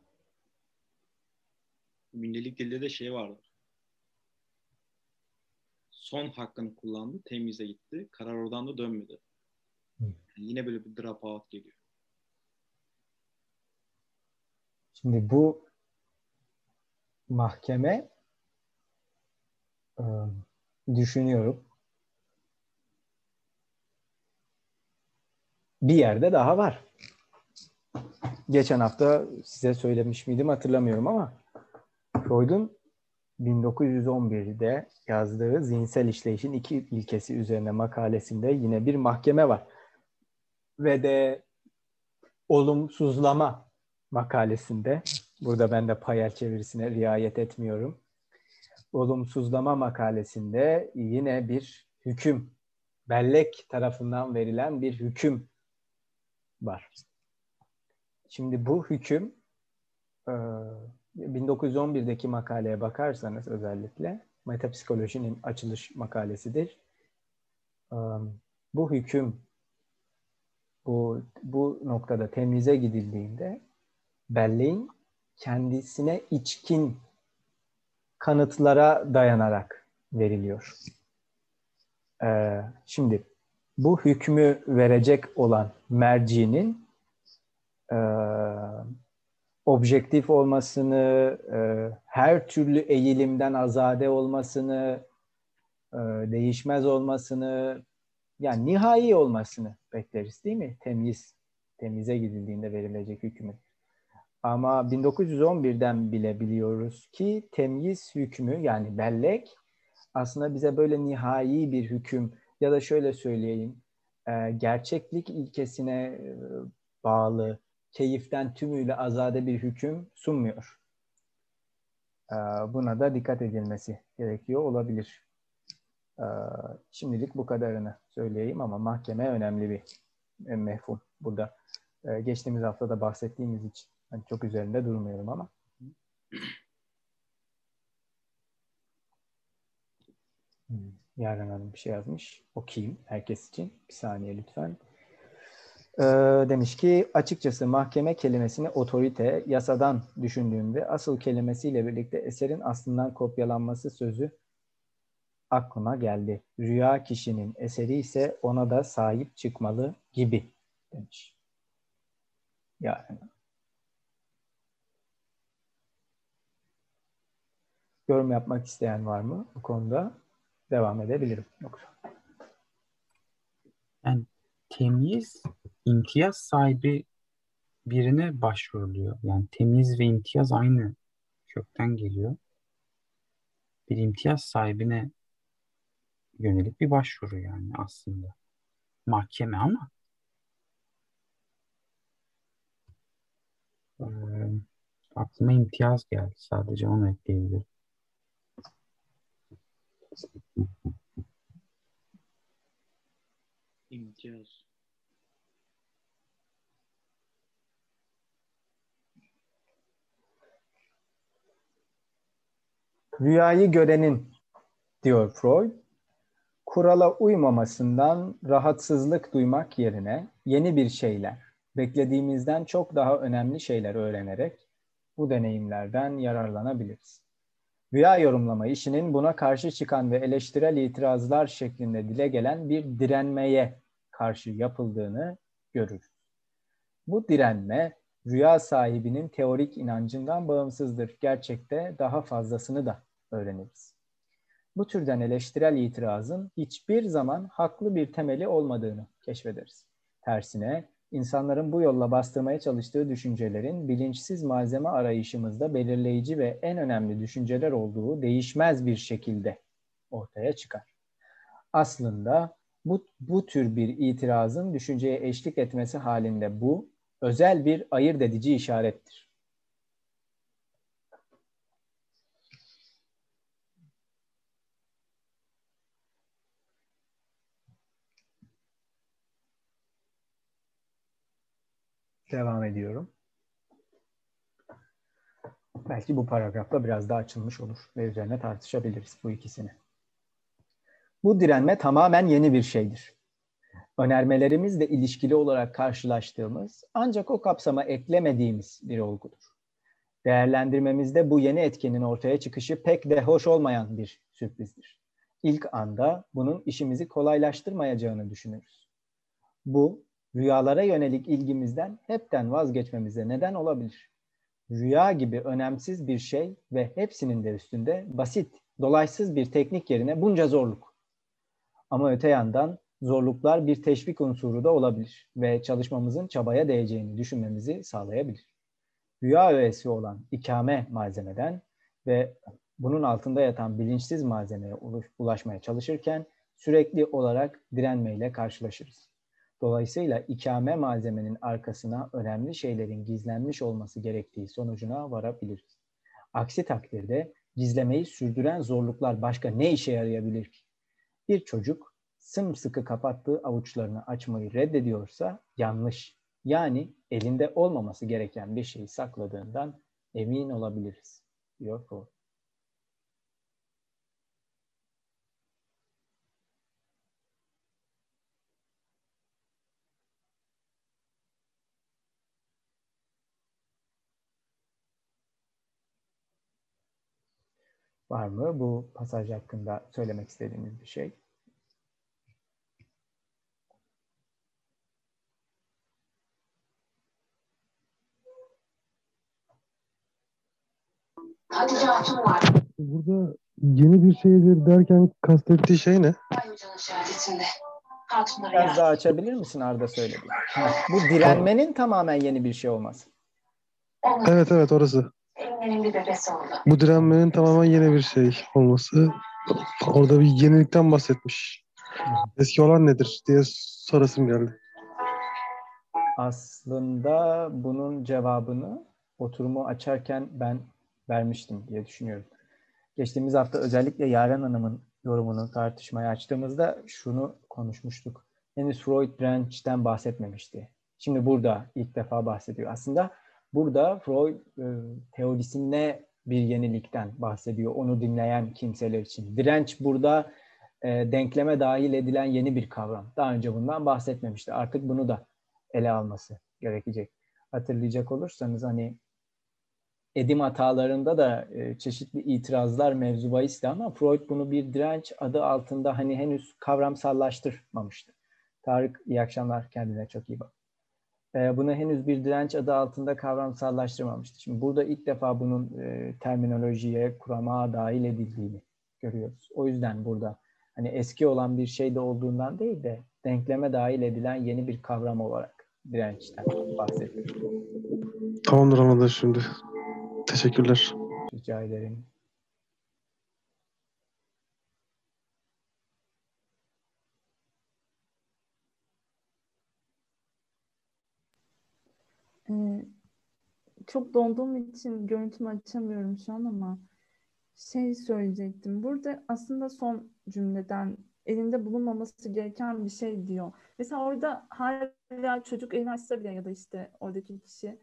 [2.12, 3.42] Gündelik dilde de şey vardı.
[5.90, 8.09] Son hakkını kullandı, temize gitti.
[8.11, 9.18] Karar oradan da dönmedi.
[9.98, 10.05] Hı.
[10.05, 11.74] Yani yine böyle bir drop out geliyor.
[14.94, 15.68] Şimdi bu
[17.29, 18.09] mahkeme
[20.00, 20.31] ıı,
[20.94, 21.64] düşünüyorum.
[25.85, 26.85] Bir yerde daha var.
[28.51, 31.33] Geçen hafta size söylemiş miydim hatırlamıyorum ama
[32.12, 32.79] Freud'un
[33.40, 39.66] 1911'de yazdığı zihinsel işleyişin iki ilkesi üzerine makalesinde yine bir mahkeme var.
[40.79, 41.42] Ve de
[42.49, 43.68] olumsuzlama
[44.11, 45.03] makalesinde
[45.40, 47.99] burada ben de payel çevirisine riayet etmiyorum.
[48.92, 52.51] Olumsuzlama makalesinde yine bir hüküm,
[53.09, 55.49] bellek tarafından verilen bir hüküm
[56.66, 56.90] var.
[58.29, 59.35] Şimdi bu hüküm
[60.29, 60.33] e,
[61.18, 66.77] 1911'deki makaleye bakarsanız özellikle metapsikolojinin açılış makalesidir.
[67.92, 67.96] E,
[68.74, 69.40] Bu hüküm
[70.87, 73.61] bu bu noktada temize gidildiğinde
[74.31, 74.90] belleğin
[75.37, 76.96] kendisine içkin
[78.18, 80.74] kanıtlara dayanarak veriliyor.
[82.22, 83.22] Ee, şimdi
[83.79, 86.88] bu hükmü verecek olan mercinin
[87.92, 87.96] e,
[89.66, 91.59] objektif olmasını, e,
[92.04, 95.07] her türlü eğilimden azade olmasını,
[95.92, 95.98] e,
[96.33, 97.83] değişmez olmasını,
[98.40, 100.76] yani nihai olmasını bekleriz değil mi?
[100.80, 101.35] Temiz,
[101.78, 103.57] temize gidildiğinde verilecek hükmün.
[104.42, 109.57] Ama 1911'den bile biliyoruz ki temyiz hükmü yani bellek
[110.14, 113.84] aslında bize böyle nihai bir hüküm ya da şöyle söyleyeyim
[114.28, 116.37] e, gerçeklik ilkesine e,
[117.04, 117.58] bağlı
[117.92, 120.80] keyiften tümüyle azade bir hüküm sunmuyor.
[122.32, 122.37] E,
[122.68, 125.24] buna da dikkat edilmesi gerekiyor olabilir.
[126.18, 126.24] E,
[126.90, 129.82] şimdilik bu kadarını söyleyeyim ama mahkeme önemli bir
[130.46, 131.56] e, mefhum burada.
[132.04, 135.48] E, geçtiğimiz hafta da bahsettiğimiz için hani çok üzerinde durmuyorum ama.
[141.16, 142.42] Yaren Hanım bir şey yazmış.
[142.55, 143.72] Okuyayım herkes için.
[143.88, 144.77] Bir saniye lütfen.
[145.98, 146.03] Ee,
[146.48, 154.38] demiş ki açıkçası mahkeme kelimesini otorite, yasadan düşündüğümde asıl kelimesiyle birlikte eserin aslından kopyalanması sözü
[155.50, 156.42] aklıma geldi.
[156.59, 160.53] Rüya kişinin eseri ise ona da sahip çıkmalı gibi
[160.92, 161.35] demiş.
[162.85, 163.31] Hanım.
[168.09, 170.23] Yorum yapmak isteyen var mı bu konuda?
[170.74, 171.44] Devam edebilirim.
[171.60, 171.87] Yoksa.
[174.04, 174.24] Yani
[174.68, 175.42] temyiz
[175.84, 177.04] imtiyaz sahibi
[177.87, 179.18] birine başvuruluyor.
[179.22, 180.94] Yani temyiz ve imtiyaz aynı
[181.48, 182.37] kökten geliyor.
[183.90, 185.10] Bir imtiyaz sahibine
[186.38, 188.34] yönelik bir başvuru yani aslında.
[189.06, 189.90] Mahkeme ama
[194.00, 194.04] Ee,
[195.16, 196.32] aklıma imtiyaz geldi.
[196.36, 197.64] Sadece onu ekleyebilirim.
[203.90, 204.64] İmtiyaz.
[213.20, 214.32] Rüyayı görenin
[215.02, 215.70] diyor Freud,
[216.66, 221.38] kurala uymamasından rahatsızlık duymak yerine yeni bir şeyler,
[221.76, 224.68] beklediğimizden çok daha önemli şeyler öğrenerek
[225.16, 227.24] bu deneyimlerden yararlanabiliriz.
[227.95, 233.80] Rüya yorumlama işinin buna karşı çıkan ve eleştirel itirazlar şeklinde dile gelen bir direnmeye
[234.11, 235.36] karşı yapıldığını
[235.72, 236.12] görürüz.
[237.07, 241.16] Bu direnme rüya sahibinin teorik inancından bağımsızdır.
[241.20, 243.95] Gerçekte daha fazlasını da öğreniriz.
[244.76, 249.86] Bu türden eleştirel itirazın hiçbir zaman haklı bir temeli olmadığını keşfederiz.
[250.24, 257.72] Tersine insanların bu yolla bastırmaya çalıştığı düşüncelerin bilinçsiz malzeme arayışımızda belirleyici ve en önemli düşünceler
[257.72, 259.58] olduğu değişmez bir şekilde
[260.10, 260.94] ortaya çıkar.
[261.72, 266.88] Aslında bu, bu tür bir itirazın düşünceye eşlik etmesi halinde bu
[267.22, 269.24] özel bir ayırt edici işarettir.
[282.35, 283.09] Devam ediyorum.
[285.89, 289.70] Belki bu paragrafta biraz daha açılmış olur ve üzerine tartışabiliriz bu ikisini.
[291.24, 293.14] Bu direnme tamamen yeni bir şeydir.
[293.99, 299.45] Önermelerimizle ilişkili olarak karşılaştığımız ancak o kapsama eklemediğimiz bir olgudur.
[300.24, 305.01] Değerlendirmemizde bu yeni etkenin ortaya çıkışı pek de hoş olmayan bir sürprizdir.
[305.43, 308.89] İlk anda bunun işimizi kolaylaştırmayacağını düşünürüz.
[309.66, 310.03] Bu
[310.37, 314.11] rüyalara yönelik ilgimizden hepten vazgeçmemize neden olabilir.
[314.70, 320.49] Rüya gibi önemsiz bir şey ve hepsinin de üstünde basit, dolaysız bir teknik yerine bunca
[320.49, 320.95] zorluk.
[321.91, 328.47] Ama öte yandan zorluklar bir teşvik unsuru da olabilir ve çalışmamızın çabaya değeceğini düşünmemizi sağlayabilir.
[329.22, 331.62] Rüya öğesi olan ikame malzemeden
[332.07, 332.35] ve
[332.78, 334.74] bunun altında yatan bilinçsiz malzemeye
[335.18, 336.26] ulaşmaya çalışırken
[336.57, 339.13] sürekli olarak direnmeyle karşılaşırız.
[339.64, 345.78] Dolayısıyla ikame malzemenin arkasına önemli şeylerin gizlenmiş olması gerektiği sonucuna varabiliriz.
[346.32, 350.58] Aksi takdirde gizlemeyi sürdüren zorluklar başka ne işe yarayabilir ki?
[351.28, 356.18] Bir çocuk sımsıkı kapattığı avuçlarını açmayı reddediyorsa yanlış.
[356.44, 359.80] Yani elinde olmaması gereken bir şeyi sakladığından
[360.14, 361.22] emin olabiliriz,
[361.60, 362.13] diyor Freud.
[378.14, 381.16] Var mı bu pasaj hakkında söylemek istediğiniz bir şey?
[391.48, 392.42] Hatice Hatun var.
[392.78, 396.06] Burada yeni bir şeydir derken kastettiği şey ne?
[396.06, 397.42] Ay hocanın şehadetinde.
[398.52, 400.20] Biraz daha açabilir misin Arda söyledi.
[400.92, 403.10] Bu direnmenin tamamen yeni bir şey olması.
[404.28, 405.12] Evet evet orası.
[405.64, 406.44] Bir bebesi oldu.
[406.66, 409.12] Bu direnmenin tamamen yeni bir şey olması.
[409.86, 411.64] Orada bir yenilikten bahsetmiş.
[412.38, 414.60] Eski olan nedir diye sorasım geldi.
[416.18, 418.84] Aslında bunun cevabını
[419.18, 420.60] oturumu açarken ben
[421.08, 422.24] vermiştim diye düşünüyorum.
[422.96, 428.26] Geçtiğimiz hafta özellikle Yaren Hanım'ın yorumunu tartışmaya açtığımızda şunu konuşmuştuk.
[428.54, 430.68] Henüz Freud dirençten bahsetmemişti.
[430.98, 432.72] Şimdi burada ilk defa bahsediyor.
[432.72, 433.10] Aslında
[433.55, 434.64] burada Freud e,
[435.12, 439.36] teorisinde bir yenilikten bahsediyor onu dinleyen kimseler için.
[439.36, 440.32] Direnç burada
[440.82, 443.12] e, denkleme dahil edilen yeni bir kavram.
[443.16, 444.52] Daha önce bundan bahsetmemişti.
[444.52, 445.26] Artık bunu da
[445.72, 447.11] ele alması gerekecek.
[447.52, 448.96] Hatırlayacak olursanız hani
[450.14, 455.98] edim hatalarında da e, çeşitli itirazlar mevzu bahisti ama Freud bunu bir direnç adı altında
[455.98, 458.12] hani henüz kavramsallaştırmamıştı.
[458.62, 460.52] Tarık iyi akşamlar kendine çok iyi bak.
[461.35, 464.43] E, bunu henüz bir direnç adı altında kavramsallaştırmamıştı.
[464.43, 468.61] Şimdi burada ilk defa bunun e, terminolojiye, kurama dahil edildiğini
[469.01, 469.49] görüyoruz.
[469.55, 470.39] O yüzden burada
[470.76, 475.20] hani eski olan bir şey de olduğundan değil de denkleme dahil edilen yeni bir kavram
[475.20, 476.45] olarak dirençten
[476.78, 477.26] bahsediyor.
[478.47, 479.39] Tamamdır anladım şimdi.
[480.26, 480.95] Teşekkürler.
[481.35, 482.07] Rica ederim.
[492.51, 492.86] Ee,
[493.86, 496.78] çok donduğum için görüntümü açamıyorum şu an ama
[497.57, 498.82] şey söyleyecektim.
[498.82, 503.53] Burada aslında son cümleden elinde bulunmaması gereken bir şey diyor.
[503.78, 507.78] Mesela orada hala çocuk elini açsa bile ya da işte oradaki kişi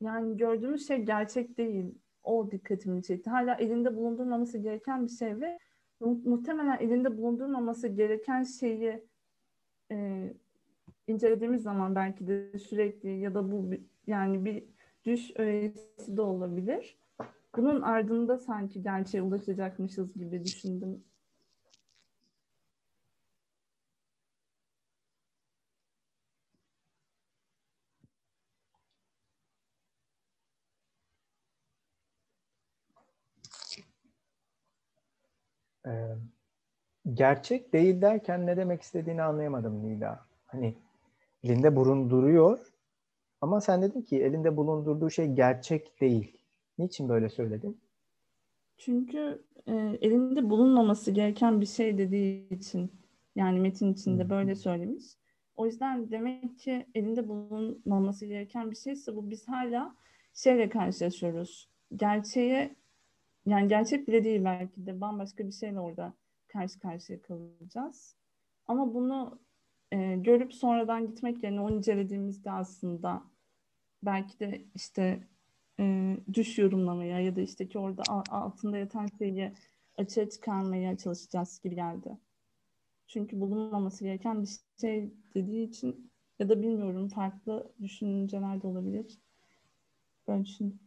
[0.00, 1.94] yani gördüğümüz şey gerçek değil.
[2.22, 3.30] O dikkatimi çekti.
[3.30, 5.58] Hala elinde bulundurmaması gereken bir şey ve
[6.00, 9.04] mu- muhtemelen elinde bulundurmaması gereken şeyi
[9.92, 10.34] e,
[11.10, 13.70] incelediğimiz zaman belki de sürekli ya da bu
[14.06, 14.64] yani bir
[15.04, 16.98] düş öğesi de olabilir.
[17.56, 21.04] Bunun ardında sanki gerçeğe ulaşacakmışız gibi düşündüm.
[35.86, 35.90] e,
[37.14, 40.20] gerçek değil derken ne demek istediğini anlayamadım Nida.
[40.46, 40.74] Hani
[41.44, 42.72] elinde bulunduruyor
[43.40, 46.36] ama sen dedin ki elinde bulundurduğu şey gerçek değil.
[46.78, 47.80] Niçin böyle söyledin?
[48.76, 52.92] Çünkü e, elinde bulunmaması gereken bir şey dediği için
[53.36, 55.04] yani metin içinde böyle söylemiş.
[55.56, 59.94] O yüzden demek ki elinde bulunmaması gereken bir şeyse bu biz hala
[60.34, 61.68] şeyle karşılaşıyoruz.
[61.96, 62.76] Gerçeğe
[63.46, 66.14] yani gerçek bile değil belki de bambaşka bir şeyle orada
[66.48, 68.16] karşı karşıya kalacağız.
[68.66, 69.38] Ama bunu
[69.92, 73.22] e, görüp sonradan gitmek yerine onu incelediğimizde aslında
[74.02, 75.20] belki de işte
[75.80, 79.52] e, düş yorumlamaya ya da işte ki orada altında yatan şeyi
[79.98, 82.18] açığa çıkarmaya çalışacağız gibi geldi.
[83.06, 84.48] Çünkü bulunmaması gereken bir
[84.80, 89.18] şey dediği için ya da bilmiyorum farklı düşünceler de olabilir.
[90.28, 90.78] Ben düşündüm.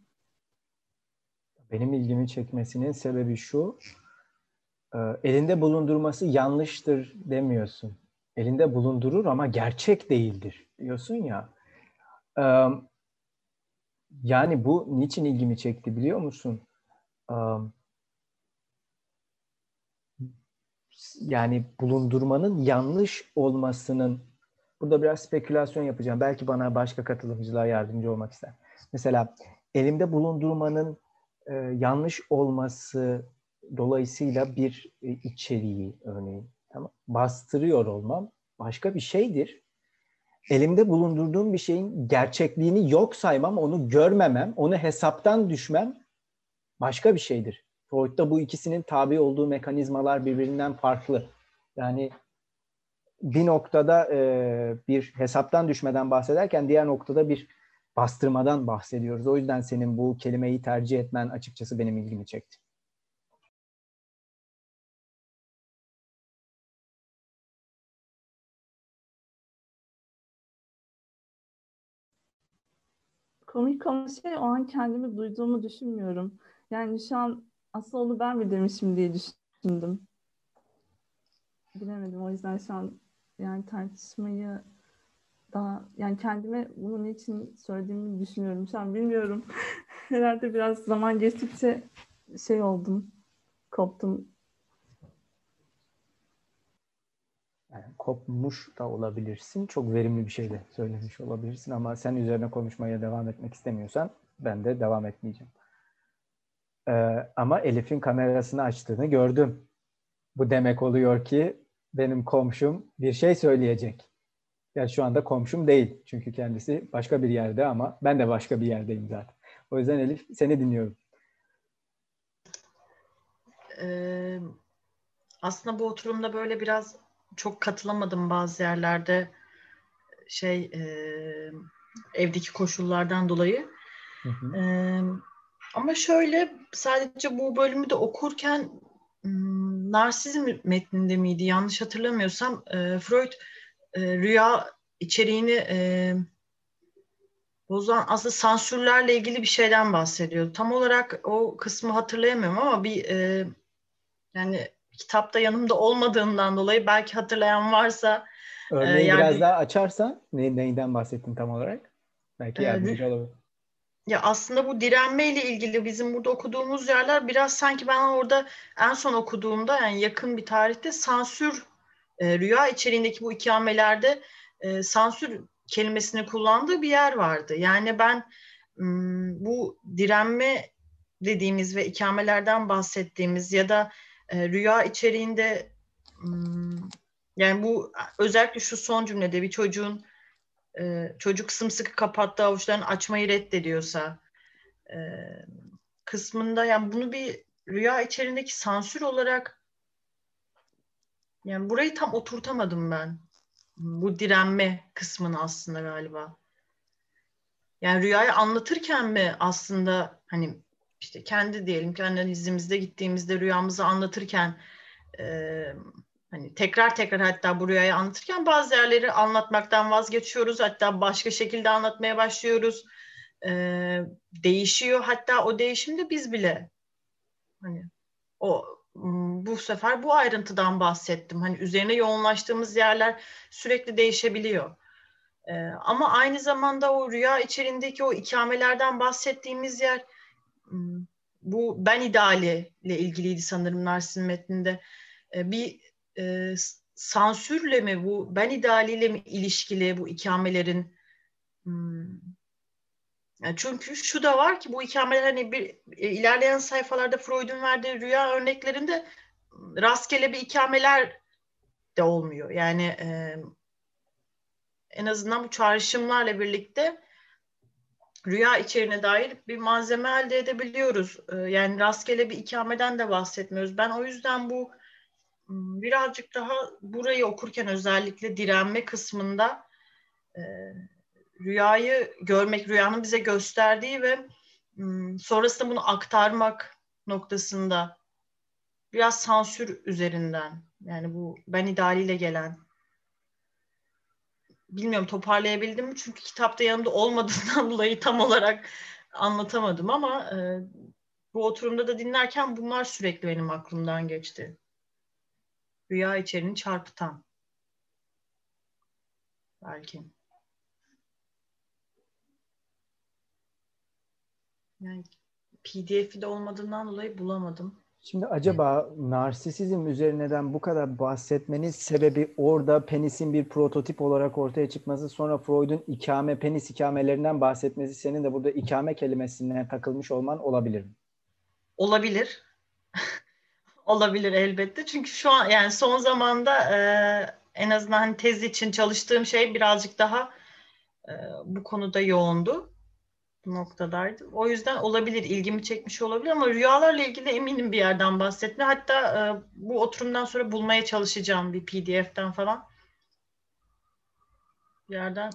[1.72, 3.78] Benim ilgimi çekmesinin sebebi şu.
[4.93, 8.03] E, elinde bulundurması yanlıştır demiyorsun.
[8.38, 11.49] Elinde bulundurur ama gerçek değildir diyorsun ya.
[12.39, 12.43] E,
[14.23, 16.61] yani bu niçin ilgimi çekti biliyor musun?
[17.31, 17.36] E,
[21.19, 24.23] yani bulundurmanın yanlış olmasının
[24.81, 26.19] burada biraz spekülasyon yapacağım.
[26.19, 28.53] Belki bana başka katılımcılar yardımcı olmak ister.
[28.93, 29.36] Mesela
[29.75, 30.97] elimde bulundurmanın
[31.45, 33.25] e, yanlış olması
[33.77, 39.63] dolayısıyla bir e, içeriği örneğin tamam bastırıyor olmam başka bir şeydir.
[40.49, 45.93] Elimde bulundurduğum bir şeyin gerçekliğini yok saymam, onu görmemem, onu hesaptan düşmem
[46.82, 47.65] başka bir şeydir.
[47.89, 51.30] Freud'da bu ikisinin tabi olduğu mekanizmalar birbirinden farklı.
[51.76, 52.09] Yani
[53.21, 57.47] bir noktada e, bir hesaptan düşmeden bahsederken diğer noktada bir
[57.95, 59.28] bastırmadan bahsediyoruz.
[59.28, 62.62] O yüzden senin bu kelimeyi tercih etmen açıkçası benim ilgimi çekti.
[73.54, 76.39] Komik olan şey o an kendimi duyduğumu düşünmüyorum.
[76.72, 77.43] Yani şu an
[77.74, 80.08] aslında onu ben mi demişim diye düşündüm.
[81.76, 82.24] Bilemedim.
[82.24, 82.91] O yüzden şu an
[83.39, 84.62] yani tartışmayı
[85.54, 88.68] daha yani kendime bunun için söylediğimi düşünüyorum.
[88.68, 89.45] Şu an bilmiyorum.
[90.10, 91.84] Herhalde biraz zaman geçtikçe
[92.47, 93.12] şey oldum.
[93.72, 94.28] Koptum.
[97.74, 99.67] Yani kopmuş da olabilirsin.
[99.67, 104.09] Çok verimli bir şey de söylemiş olabilirsin ama sen üzerine konuşmaya devam etmek istemiyorsan
[104.39, 105.51] ben de devam etmeyeceğim.
[106.88, 106.91] Ee,
[107.36, 109.67] ama Elif'in kamerasını açtığını gördüm.
[110.36, 111.63] Bu demek oluyor ki
[111.93, 114.09] benim komşum bir şey söyleyecek.
[114.76, 116.01] Yani şu anda komşum değil.
[116.05, 119.36] Çünkü kendisi başka bir yerde ama ben de başka bir yerdeyim zaten.
[119.71, 120.97] O yüzden Elif seni dinliyorum.
[123.82, 124.39] Ee,
[125.41, 127.03] aslında bu oturumda böyle biraz
[127.38, 129.31] çok katılamadım bazı yerlerde
[130.27, 130.84] şey e,
[132.13, 133.67] evdeki koşullardan dolayı.
[134.23, 134.57] Hı hı.
[134.57, 134.63] E,
[135.75, 138.69] ama şöyle sadece bu bölümü de okurken
[139.91, 143.31] narsizm metninde miydi yanlış hatırlamıyorsam e, Freud
[143.93, 144.69] e, rüya
[144.99, 146.15] içeriğini e,
[147.69, 150.53] bozan aslında sansürlerle ilgili bir şeyden bahsediyor.
[150.53, 153.47] Tam olarak o kısmı hatırlayamıyorum ama bir e,
[154.34, 154.67] yani
[154.97, 158.25] kitapta yanımda olmadığından dolayı belki hatırlayan varsa
[158.71, 161.91] Örneğin e, yani, biraz daha açarsan ne, neyden bahsettin tam olarak?
[162.39, 163.29] Belki yardımcı e, olabilir.
[164.07, 168.47] Ya aslında bu direnmeyle ilgili bizim burada okuduğumuz yerler biraz sanki ben orada
[168.79, 171.65] en son okuduğumda yani yakın bir tarihte sansür
[172.19, 174.21] e, rüya içeriğindeki bu ikamelerde
[174.61, 177.55] e, sansür kelimesini kullandığı bir yer vardı.
[177.55, 178.23] Yani ben
[178.77, 180.69] m, bu direnme
[181.21, 183.91] dediğimiz ve ikamelerden bahsettiğimiz ya da
[184.34, 185.71] e, rüya içeriğinde
[186.23, 186.81] m,
[187.38, 190.05] yani bu özellikle şu son cümlede bir çocuğun
[190.79, 194.19] e, çocuk sımsıkı kapattığı avuçlarını açmayı reddediyorsa
[194.89, 194.97] e,
[196.05, 199.61] kısmında yani bunu bir rüya içerisindeki sansür olarak
[201.45, 203.19] yani burayı tam oturtamadım ben.
[203.77, 206.36] Bu direnme kısmını aslında galiba.
[207.81, 210.63] Yani rüyayı anlatırken mi aslında hani
[211.04, 214.58] işte kendi diyelim ki analizimizde gittiğimizde rüyamızı anlatırken
[215.20, 215.26] e,
[216.34, 220.60] Hani tekrar tekrar hatta bu rüyayı anlatırken bazı yerleri anlatmaktan vazgeçiyoruz.
[220.60, 222.86] Hatta başka şekilde anlatmaya başlıyoruz.
[223.45, 223.99] Ee,
[224.32, 225.04] değişiyor.
[225.04, 226.70] Hatta o değişimde biz bile
[227.64, 227.84] hani
[228.39, 231.41] o bu sefer bu ayrıntıdan bahsettim.
[231.41, 234.76] Hani üzerine yoğunlaştığımız yerler sürekli değişebiliyor.
[235.47, 240.06] Ee, ama aynı zamanda o rüya içerisindeki o ikamelerden bahsettiğimiz yer
[241.41, 244.82] bu ben ideali ile ilgiliydi sanırım Narsis'in metninde.
[245.36, 245.82] E, bir
[246.20, 246.55] e,
[246.95, 250.95] sansürle mi bu ben idealiyle mi ilişkili bu ikamelerin
[251.64, 252.07] hmm.
[253.55, 258.32] çünkü şu da var ki bu ikameler hani bir e, ilerleyen sayfalarda Freud'un verdiği rüya
[258.32, 259.05] örneklerinde
[259.78, 261.22] rastgele bir ikameler
[261.97, 262.49] de olmuyor.
[262.49, 263.36] Yani e,
[264.89, 267.01] en azından bu çağrışımlarla birlikte
[268.28, 271.19] rüya içeriğine dair bir malzeme elde edebiliyoruz.
[271.32, 273.78] E, yani rastgele bir ikameden de bahsetmiyoruz.
[273.78, 274.71] Ben o yüzden bu
[275.49, 279.67] birazcık daha burayı okurken özellikle direnme kısmında
[280.36, 280.41] e,
[281.41, 284.28] rüyayı görmek, rüyanın bize gösterdiği ve
[284.76, 287.97] m, sonrasında bunu aktarmak noktasında
[288.93, 292.62] biraz sansür üzerinden yani bu ben idealiyle gelen
[294.78, 298.69] bilmiyorum toparlayabildim mi çünkü kitapta yanımda olmadığından dolayı tam olarak
[299.13, 300.59] anlatamadım ama e,
[301.34, 304.57] bu oturumda da dinlerken bunlar sürekli benim aklımdan geçti
[305.91, 307.24] rüya içeriğini çarpıtan.
[309.61, 310.03] Belki.
[314.80, 315.03] Yani
[315.63, 317.82] PDF'i de olmadığından dolayı bulamadım.
[318.06, 325.10] Şimdi acaba narsisizm üzerinden bu kadar bahsetmenin sebebi orada penisin bir prototip olarak ortaya çıkması
[325.10, 330.91] sonra Freud'un ikame, penis ikamelerinden bahsetmesi senin de burada ikame kelimesine takılmış olman olabilir mi?
[331.78, 332.43] Olabilir.
[333.86, 334.86] olabilir elbette.
[334.86, 336.80] Çünkü şu an yani son zamanda e,
[337.56, 340.30] en azından hani tez için çalıştığım şey birazcık daha
[341.10, 341.14] e,
[341.45, 342.72] bu konuda yoğundu.
[343.45, 344.29] Noktadaydı.
[344.33, 348.63] O yüzden olabilir, ilgimi çekmiş olabilir ama rüyalarla ilgili eminim bir yerden bahsetme.
[348.63, 352.65] Hatta e, bu oturumdan sonra bulmaya çalışacağım bir PDF'ten falan.
[354.89, 355.29] Bir yerden.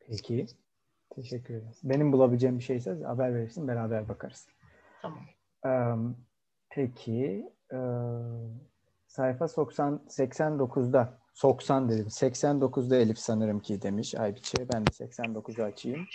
[0.00, 0.46] Peki.
[1.14, 1.72] Teşekkür ederim.
[1.82, 4.48] Benim bulabileceğim bir şeyse haber verirsin, beraber bakarız.
[5.02, 5.26] Tamam.
[6.70, 7.48] Peki
[9.06, 12.06] sayfa 90 89'da 90 dedim.
[12.06, 14.68] 89'da Elif sanırım ki demiş Aybiçe.
[14.74, 16.06] Ben de 89'u açayım.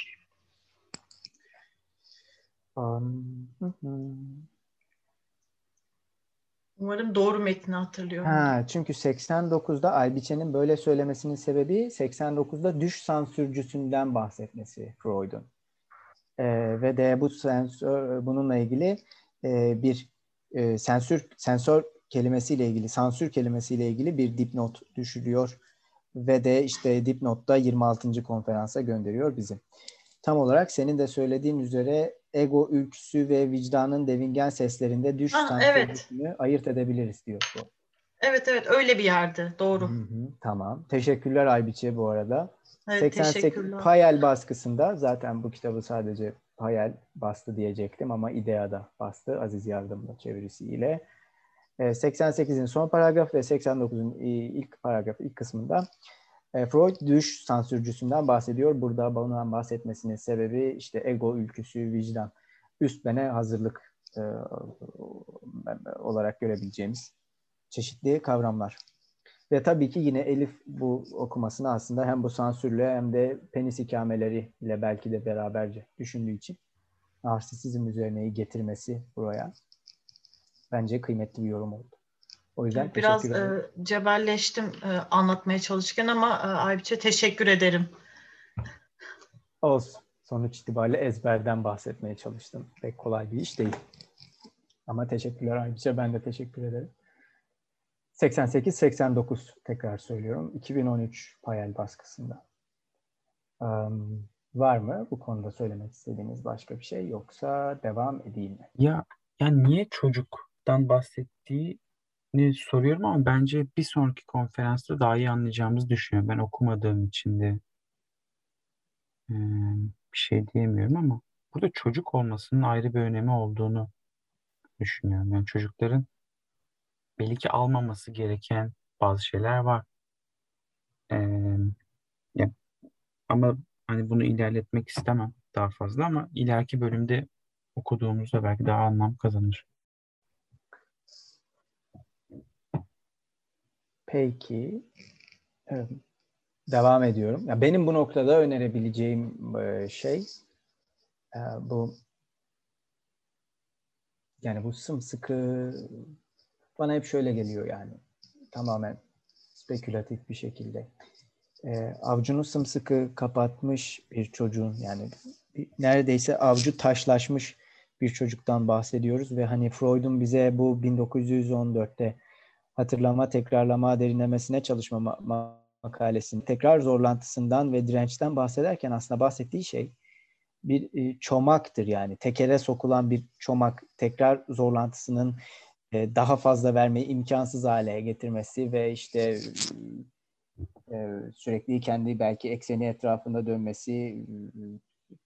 [6.79, 8.29] Umarım doğru metni hatırlıyorum.
[8.29, 15.47] Ha, çünkü 89'da Aybiçe'nin böyle söylemesinin sebebi 89'da düş sansürcüsünden bahsetmesi Freud'un.
[16.37, 18.97] Ee, ve de bu sensör bununla ilgili
[19.43, 20.09] e, bir
[20.51, 21.83] e, sensür sensör
[22.15, 25.59] kelimesiyle ilgili, sansür kelimesiyle ilgili bir dipnot düşürüyor
[26.15, 28.23] ve de işte dipnotta 26.
[28.23, 29.59] konferansa gönderiyor bizi.
[30.21, 36.09] Tam olarak senin de söylediğin üzere ego ülküsü ve vicdanın devingen seslerinde düş ah, evet.
[36.39, 37.59] ayırt edebiliriz diyor bu.
[38.21, 39.89] Evet evet öyle bir yerde doğru.
[39.89, 40.85] Hı hı, tamam.
[40.89, 42.49] Teşekkürler Aybiçe bu arada.
[42.89, 49.67] Evet, 88 Payel baskısında zaten bu kitabı sadece Payel bastı diyecektim ama İdea'da bastı Aziz
[49.67, 51.01] Yardım'la çevirisiyle.
[51.79, 54.13] 88'in e, son paragrafı ve 89'un
[54.53, 55.87] ilk paragrafı ilk kısmında
[56.53, 58.81] e, Freud düş sansürcüsünden bahsediyor.
[58.81, 62.31] Burada bundan bahsetmesinin sebebi işte ego ülküsü, vicdan,
[62.81, 64.21] üst bene hazırlık e,
[65.99, 67.13] olarak görebileceğimiz
[67.69, 68.77] çeşitli kavramlar.
[69.51, 74.53] Ve tabii ki yine Elif bu okumasını aslında hem bu sansürle hem de penis ikameleri
[74.61, 76.57] ile belki de beraberce düşündüğü için
[77.23, 79.53] narsisizm üzerine getirmesi buraya
[80.75, 81.95] bence kıymetli bir yorum oldu.
[82.55, 87.89] O yüzden biraz e, cebelleştim e, anlatmaya çalışırken ama e, Aybiç'e teşekkür ederim.
[89.61, 90.01] Olsun.
[90.23, 92.69] Sonuç itibariyle ezberden bahsetmeye çalıştım.
[92.81, 93.75] Pek kolay bir iş değil.
[94.87, 95.97] Ama teşekkürler Aybiç'e.
[95.97, 96.91] Ben de teşekkür ederim.
[98.13, 100.51] 88-89 tekrar söylüyorum.
[100.55, 102.45] 2013 Payel baskısında.
[103.59, 108.69] Um, var mı bu konuda söylemek istediğiniz başka bir şey yoksa devam edeyim mi?
[108.77, 109.05] Ya
[109.39, 109.89] yani niye
[110.65, 116.29] çocuktan bahsettiğini soruyorum ama bence bir sonraki konferansta daha iyi anlayacağımızı düşünüyorum.
[116.29, 117.59] Ben okumadığım için de
[120.13, 121.21] bir şey diyemiyorum ama
[121.53, 123.89] burada çocuk olmasının ayrı bir önemi olduğunu
[124.79, 125.33] düşünüyorum.
[125.33, 126.05] Yani çocukların
[127.19, 129.83] belli ki almaması gereken bazı şeyler var.
[131.11, 131.15] Ee,
[132.35, 132.51] ya,
[133.29, 133.57] ama
[133.87, 137.27] hani bunu ilerletmek istemem daha fazla ama ileriki bölümde
[137.75, 139.65] okuduğumuzda belki daha anlam kazanır.
[144.07, 144.83] Peki.
[146.71, 147.47] Devam ediyorum.
[147.47, 149.37] Ya benim bu noktada önerebileceğim
[149.89, 150.23] şey
[151.61, 151.95] bu
[154.41, 155.71] yani bu sımsıkı
[156.79, 157.93] bana hep şöyle geliyor yani.
[158.51, 158.97] Tamamen
[159.53, 160.87] spekülatif bir şekilde.
[161.63, 165.09] E, avucunu sımsıkı kapatmış bir çocuğun yani
[165.79, 167.57] neredeyse avcı taşlaşmış
[168.01, 172.15] bir çocuktan bahsediyoruz ve hani Freud'un bize bu 1914'te
[172.75, 179.91] hatırlama, tekrarlama, derinlemesine çalışma ma- makalesinin tekrar zorlantısından ve dirençten bahsederken aslında bahsettiği şey
[180.63, 185.35] bir e, çomaktır yani tekere sokulan bir çomak tekrar zorlantısının
[185.91, 189.37] e, daha fazla vermeyi imkansız hale getirmesi ve işte
[190.91, 194.25] e, sürekli kendi belki ekseni etrafında dönmesi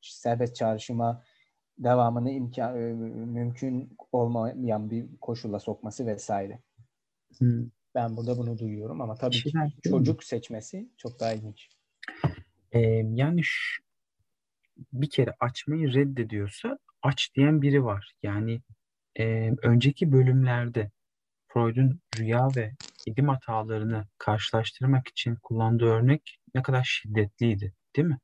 [0.02, 1.24] serbest çağrışıma
[1.78, 6.60] devamını imkan mümkün olmayan bir koşula sokması vesaire.
[7.38, 7.70] Hmm.
[7.96, 9.74] Ben burada bunu duyuyorum ama tabii ki mi?
[9.90, 11.70] çocuk seçmesi çok daha ilginç.
[12.72, 12.80] Ee,
[13.14, 13.84] yani ş-
[14.94, 18.14] bir kere açmayı reddediyorsa aç diyen biri var.
[18.24, 18.62] Yani
[19.20, 20.92] e, önceki bölümlerde
[21.48, 22.74] Freud'un rüya ve
[23.06, 28.20] idim hatalarını karşılaştırmak için kullandığı örnek ne kadar şiddetliydi, değil mi?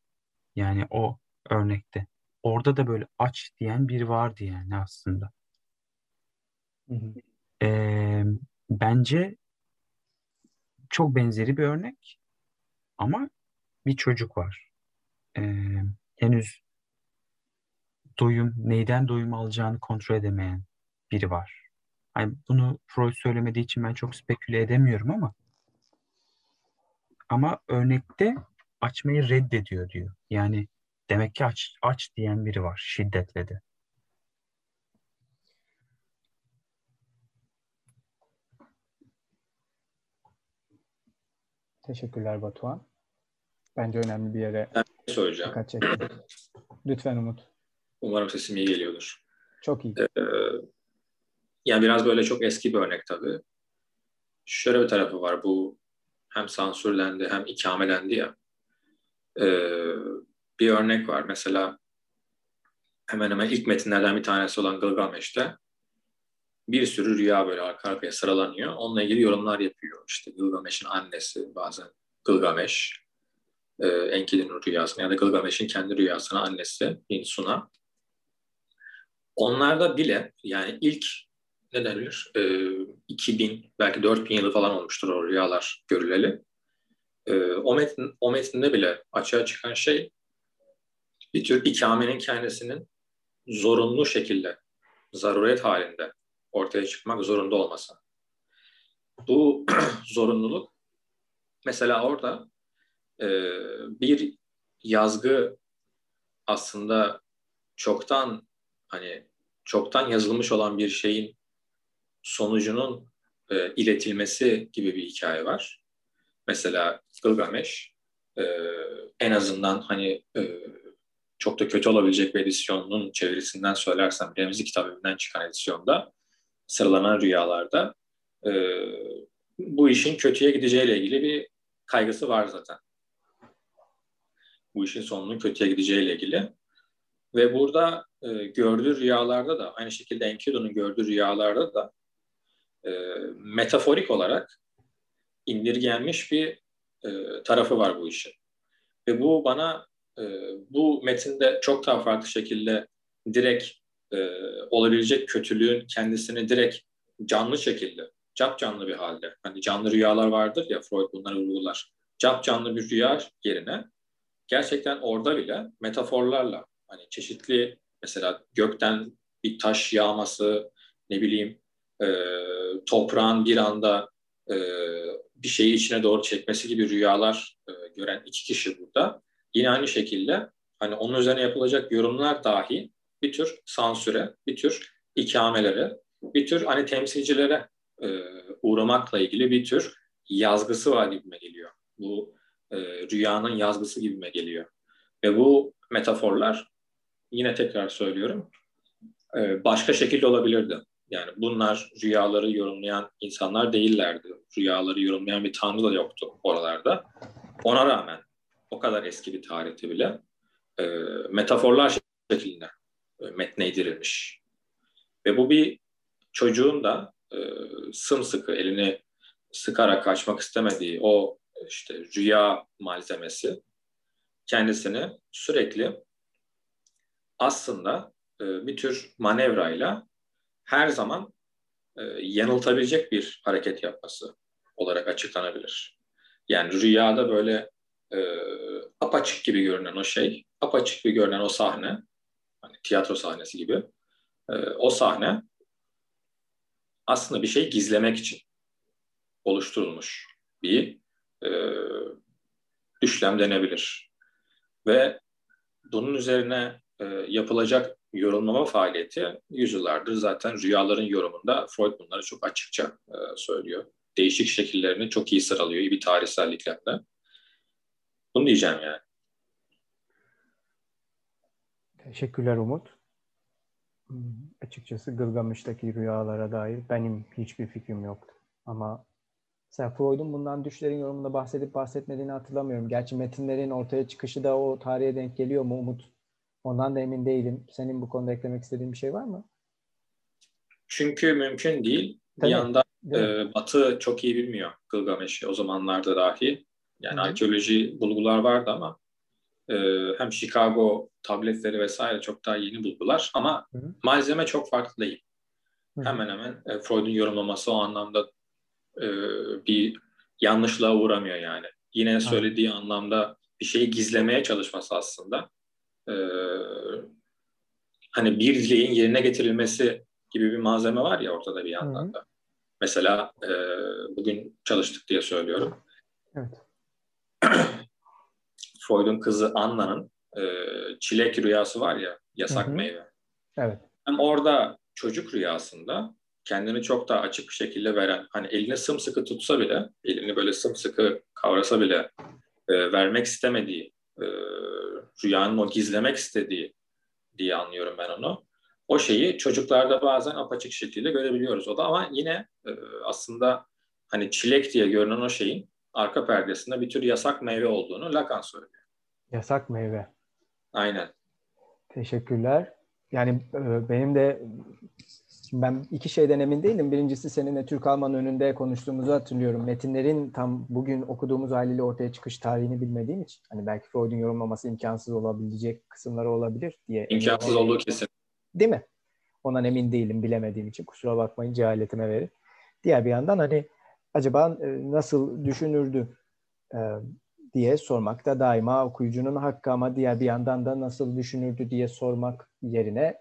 [0.56, 1.18] Yani o
[1.49, 2.08] örnekte.
[2.43, 5.32] Orada da böyle aç diyen biri vardı yani aslında.
[6.89, 7.14] Hı hı.
[7.64, 8.24] Ee,
[8.70, 9.36] bence
[10.89, 12.20] çok benzeri bir örnek
[12.97, 13.30] ama
[13.86, 14.70] bir çocuk var.
[15.38, 15.82] Ee,
[16.16, 16.61] henüz
[18.20, 20.63] doyum, neyden doyum alacağını kontrol edemeyen
[21.11, 21.66] biri var.
[22.13, 25.34] Hani bunu Freud söylemediği için ben çok speküle edemiyorum ama
[27.30, 28.36] ama örnekte
[28.82, 30.16] açmayı reddediyor diyor.
[30.30, 30.68] Yani
[31.09, 33.61] demek ki aç, aç diyen biri var şiddetle de.
[41.88, 42.88] Teşekkürler Batuhan.
[43.78, 45.50] Bence önemli bir yere Ben bir söyleyeceğim.
[45.52, 46.08] dikkat çektin.
[46.86, 47.40] Lütfen Umut.
[48.02, 49.24] Umarım sesim iyi geliyordur.
[49.62, 49.94] Çok iyi.
[50.00, 50.22] Ee,
[51.66, 53.40] yani biraz böyle çok eski bir örnek tabii.
[54.46, 55.44] Şöyle bir tarafı var.
[55.44, 55.78] Bu
[56.30, 58.36] hem sansürlendi hem ikamelendi ya.
[59.40, 59.96] Ee,
[60.60, 61.24] bir örnek var.
[61.24, 61.78] Mesela
[63.08, 65.56] hemen hemen ilk metinlerden bir tanesi olan Gılgameş'te
[66.68, 68.74] bir sürü rüya böyle arka arkaya sıralanıyor.
[68.74, 70.03] Onunla ilgili yorumlar yapıyor.
[70.07, 71.88] İşte Gılgameş'in annesi bazen
[72.24, 72.99] Gılgameş,
[73.80, 77.70] e, Enkidu'nun rüyasına ya da Gılgameş'in kendi rüyasına annesi Ninsuna.
[79.36, 81.05] Onlarda bile yani ilk
[81.74, 82.72] ne denilir e,
[83.07, 86.41] 2000 belki 4000 yılı falan olmuştur o rüyalar görüleli.
[87.26, 90.11] E, o, metin, o metinde bile açığa çıkan şey
[91.34, 92.88] bir tür ikamenin kendisinin
[93.47, 94.57] zorunlu şekilde,
[95.13, 96.11] zaruret halinde
[96.56, 97.93] ortaya çıkmak zorunda olması.
[99.28, 99.66] Bu
[100.14, 100.74] zorunluluk
[101.66, 102.49] mesela orada
[103.22, 103.28] e,
[103.99, 104.38] bir
[104.84, 105.58] yazgı
[106.47, 107.22] aslında
[107.76, 108.47] çoktan
[108.88, 109.28] hani
[109.66, 111.38] çoktan yazılmış olan bir şeyin
[112.24, 113.12] sonucunun
[113.51, 115.82] e, iletilmesi gibi bir hikaye var.
[116.47, 117.93] Mesela Gılgameş
[118.38, 118.43] e,
[119.20, 120.41] en azından hani e,
[121.38, 126.14] çok da kötü olabilecek bir edisyonun çevirisinden söylersem Remzi kitabından çıkan edisyonda
[126.68, 127.93] sıralanan rüyalarda
[128.45, 128.51] e,
[129.59, 131.47] bu işin kötüye gideceğiyle ilgili bir
[131.86, 132.78] kaygısı var zaten.
[134.76, 136.53] Bu işin sonunun kötüye gideceğiyle ilgili.
[137.36, 141.91] Ve burada e, gördüğü rüyalarda da aynı şekilde Enkidu'nun gördüğü rüyalarda da
[142.86, 142.91] e,
[143.38, 144.59] metaforik olarak
[145.45, 146.59] indirgenmiş bir
[147.05, 148.34] e, tarafı var bu işin.
[149.07, 149.88] Ve bu bana
[150.20, 150.24] e,
[150.70, 152.88] bu metinde çok daha farklı şekilde
[153.34, 153.72] direkt
[154.16, 154.30] e,
[154.70, 156.78] olabilecek kötülüğün kendisini direkt
[157.26, 159.36] canlı şekilde, cap canlı bir halde.
[159.43, 161.91] Hani canlı rüyalar vardır ya Freud bunları vurgular.
[162.20, 163.84] Cap canlı bir rüya yerine
[164.47, 170.72] gerçekten orada bile metaforlarla hani çeşitli mesela gökten bir taş yağması
[171.09, 171.59] ne bileyim
[172.01, 172.07] e,
[172.86, 174.09] toprağın bir anda
[174.51, 174.55] e,
[175.36, 179.22] bir şeyi içine doğru çekmesi gibi rüyalar e, gören iki kişi burada.
[179.53, 180.49] Yine aynı şekilde
[180.80, 182.91] hani onun üzerine yapılacak yorumlar dahi
[183.22, 187.70] bir tür sansüre, bir tür ikamelere, bir tür hani temsilcilere
[188.01, 188.20] e,
[188.61, 189.93] uğramakla ilgili bir tür
[190.30, 191.72] yazgısı var gibime geliyor.
[191.99, 192.36] Bu
[192.72, 192.78] e,
[193.11, 194.66] rüyanın yazgısı gibime geliyor.
[195.24, 196.68] Ve bu metaforlar
[197.32, 198.51] yine tekrar söylüyorum
[199.38, 200.78] e, başka şekilde olabilirdi.
[201.09, 204.28] Yani bunlar rüyaları yorumlayan insanlar değillerdi.
[204.57, 207.03] Rüyaları yorumlayan bir tanrı da yoktu oralarda.
[207.63, 208.20] Ona rağmen
[208.72, 210.20] o kadar eski bir tarihte bile
[210.80, 210.86] e,
[211.30, 211.99] metaforlar
[212.32, 212.70] şeklinde
[213.20, 214.41] metne indirilmiş.
[215.26, 215.80] Ve bu bir
[216.32, 217.38] çocuğun da e,
[217.93, 219.01] sımsıkı elini
[219.51, 223.61] sıkarak kaçmak istemediği o işte rüya malzemesi
[224.45, 226.03] kendisini sürekli
[227.39, 230.07] aslında e, bir tür manevrayla
[230.63, 231.34] her zaman
[231.97, 234.36] e, yanıltabilecek bir hareket yapması
[234.78, 235.99] olarak açıklanabilir.
[236.47, 237.70] Yani rüyada böyle
[238.13, 238.18] e,
[239.01, 241.97] apaçık gibi görünen o şey apaçık bir görünen o sahne,
[242.66, 243.84] hani tiyatro sahnesi gibi,
[244.49, 245.41] e, o sahne
[247.07, 248.39] aslında bir şey gizlemek için
[249.43, 250.28] oluşturulmuş
[250.61, 250.99] bir
[251.43, 251.49] e,
[253.01, 254.11] düşlem denebilir.
[254.88, 255.20] Ve
[255.91, 263.18] bunun üzerine e, yapılacak yorumlama faaliyeti yüzyıllardır zaten rüyaların yorumunda Freud bunları çok açıkça e,
[263.36, 263.86] söylüyor.
[264.18, 266.99] Değişik şekillerini çok iyi sıralıyor, iyi bir tarihselliklerle.
[268.36, 268.99] Bunu diyeceğim yani.
[272.06, 272.89] Teşekkürler Umut.
[274.62, 278.34] Açıkçası Gılgamış'taki rüyalara dair benim hiçbir fikrim yoktu.
[278.66, 279.06] Ama
[279.72, 282.89] mesela Freud'un bundan düşlerin yorumunda bahsedip bahsetmediğini hatırlamıyorum.
[282.89, 286.10] Gerçi metinlerin ortaya çıkışı da o tarihe denk geliyor mu Umut?
[286.64, 287.66] Ondan da emin değilim.
[287.72, 289.45] Senin bu konuda eklemek istediğin bir şey var mı?
[290.88, 292.20] Çünkü mümkün değil.
[292.39, 292.84] Tabii, Bir yandan
[293.14, 296.66] e, Batı çok iyi bilmiyor Gılgameş'i o zamanlarda dahi.
[296.99, 297.26] Yani Hı hı.
[297.26, 298.99] arkeoloji bulgular vardı ama
[299.70, 299.76] e,
[300.18, 303.95] hem Chicago tabletleri vesaire çok daha yeni bulgular ama Hı hı.
[304.03, 305.24] malzeme çok farklı değil.
[305.95, 306.05] Hı hı.
[306.05, 308.32] Hemen hemen e, Freud'un yorumlaması o anlamda
[309.01, 309.07] e,
[309.66, 309.99] bir
[310.41, 311.66] yanlışlığa uğramıyor yani.
[311.93, 315.49] Yine söylediği anlamda bir şeyi gizlemeye çalışması aslında.
[316.09, 316.13] E,
[318.11, 322.26] hani bir dileğin yerine getirilmesi gibi bir malzeme var ya ortada bir yandan da.
[322.82, 323.49] Mesela e,
[324.16, 325.84] bugün çalıştık diye söylüyorum.
[326.36, 326.61] Evet.
[328.88, 330.44] Freud'un kızı Anna'nın e,
[331.00, 332.76] çilek rüyası var ya, yasak Hı hı.
[332.76, 333.10] meyve.
[333.58, 333.80] Evet.
[334.06, 339.60] Hem orada çocuk rüyasında kendini çok daha açık bir şekilde veren, hani elini sımsıkı tutsa
[339.60, 342.12] bile, elini böyle sımsıkı kavrasa bile
[342.68, 344.26] e, vermek istemediği, e,
[345.24, 346.74] rüyanın o gizlemek istediği
[347.38, 348.46] diye anlıyorum ben onu.
[348.88, 352.72] O şeyi çocuklarda bazen apaçık şekilde görebiliyoruz o da ama yine e,
[353.04, 353.66] aslında
[354.08, 358.72] hani çilek diye görünen o şeyin arka perdesinde bir tür yasak meyve olduğunu Lacan söylüyor.
[359.32, 360.08] Yasak meyve.
[360.74, 361.08] Aynen.
[361.89, 362.74] Teşekkürler.
[363.12, 364.41] Yani e, benim de
[365.54, 366.91] ben iki şeyden emin değilim.
[366.91, 369.64] Birincisi seninle Türk Alman önünde konuştuğumuzu hatırlıyorum.
[369.66, 375.14] Metinlerin tam bugün okuduğumuz haliyle ortaya çıkış tarihini bilmediğim için hani belki Freud'un yorumlaması imkansız
[375.14, 377.08] olabilecek kısımları olabilir diye.
[377.10, 378.08] İmkansız olduğu kesin.
[378.56, 378.86] Değil mi?
[379.43, 382.30] Ondan emin değilim bilemediğim için kusura bakmayın cehaletime verin.
[382.84, 383.68] Diğer bir yandan hani
[384.16, 386.18] acaba e, nasıl düşünürdü
[386.74, 386.80] e,
[387.53, 392.49] diye sormak da daima okuyucunun hakkı ama diğer bir yandan da nasıl düşünürdü diye sormak
[392.61, 393.18] yerine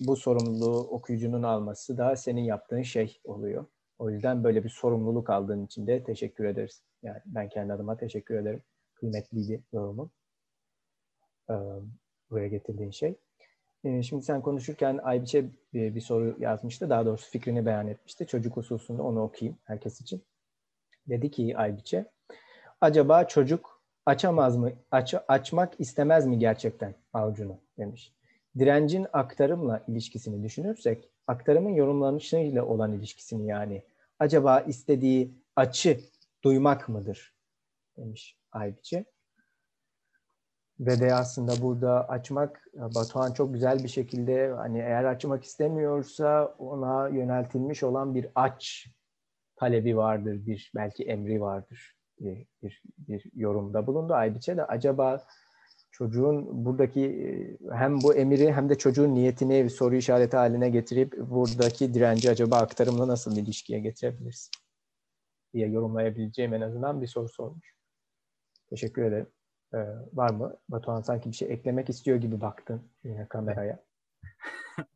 [0.00, 3.66] bu sorumluluğu okuyucunun alması da senin yaptığın şey oluyor.
[3.98, 6.82] O yüzden böyle bir sorumluluk aldığın için de teşekkür ederiz.
[7.02, 8.62] Yani ben kendi adıma teşekkür ederim.
[8.94, 10.10] Kıymetliydi yorumun.
[11.50, 11.54] Ee,
[12.30, 13.16] buraya getirdiğin şey.
[13.86, 16.90] Ee, Şimdi sen konuşurken Aybiç'e bir, bir soru yazmıştı.
[16.90, 18.26] Daha doğrusu fikrini beyan etmişti.
[18.26, 20.22] Çocuk hususunda onu okuyayım herkes için.
[21.08, 22.06] Dedi ki Aybiç'e,
[22.80, 28.12] acaba çocuk açamaz mı, aç, açmak istemez mi gerçekten avucunu demiş.
[28.58, 33.82] Direncin aktarımla ilişkisini düşünürsek, aktarımın yorumlanışıyla olan ilişkisini yani,
[34.18, 36.00] acaba istediği açı
[36.44, 37.34] duymak mıdır
[37.96, 39.04] demiş Aybiç'e.
[40.80, 47.08] Ve de aslında burada açmak, Batuhan çok güzel bir şekilde hani eğer açmak istemiyorsa ona
[47.08, 48.86] yöneltilmiş olan bir aç
[49.56, 54.64] talebi vardır, bir belki emri vardır diye bir, bir yorumda bulundu Aybiç'e de.
[54.64, 55.26] Acaba
[55.90, 61.18] çocuğun buradaki e, hem bu emiri hem de çocuğun niyetini bir soru işareti haline getirip
[61.18, 64.50] buradaki direnci acaba aktarımla nasıl bir ilişkiye getirebiliriz
[65.54, 67.76] diye yorumlayabileceğim en azından bir soru sormuş.
[68.70, 69.35] Teşekkür ederim.
[69.76, 69.78] Ee,
[70.12, 70.56] var mı?
[70.68, 73.84] Batuhan sanki bir şey eklemek istiyor gibi baktın yine kameraya.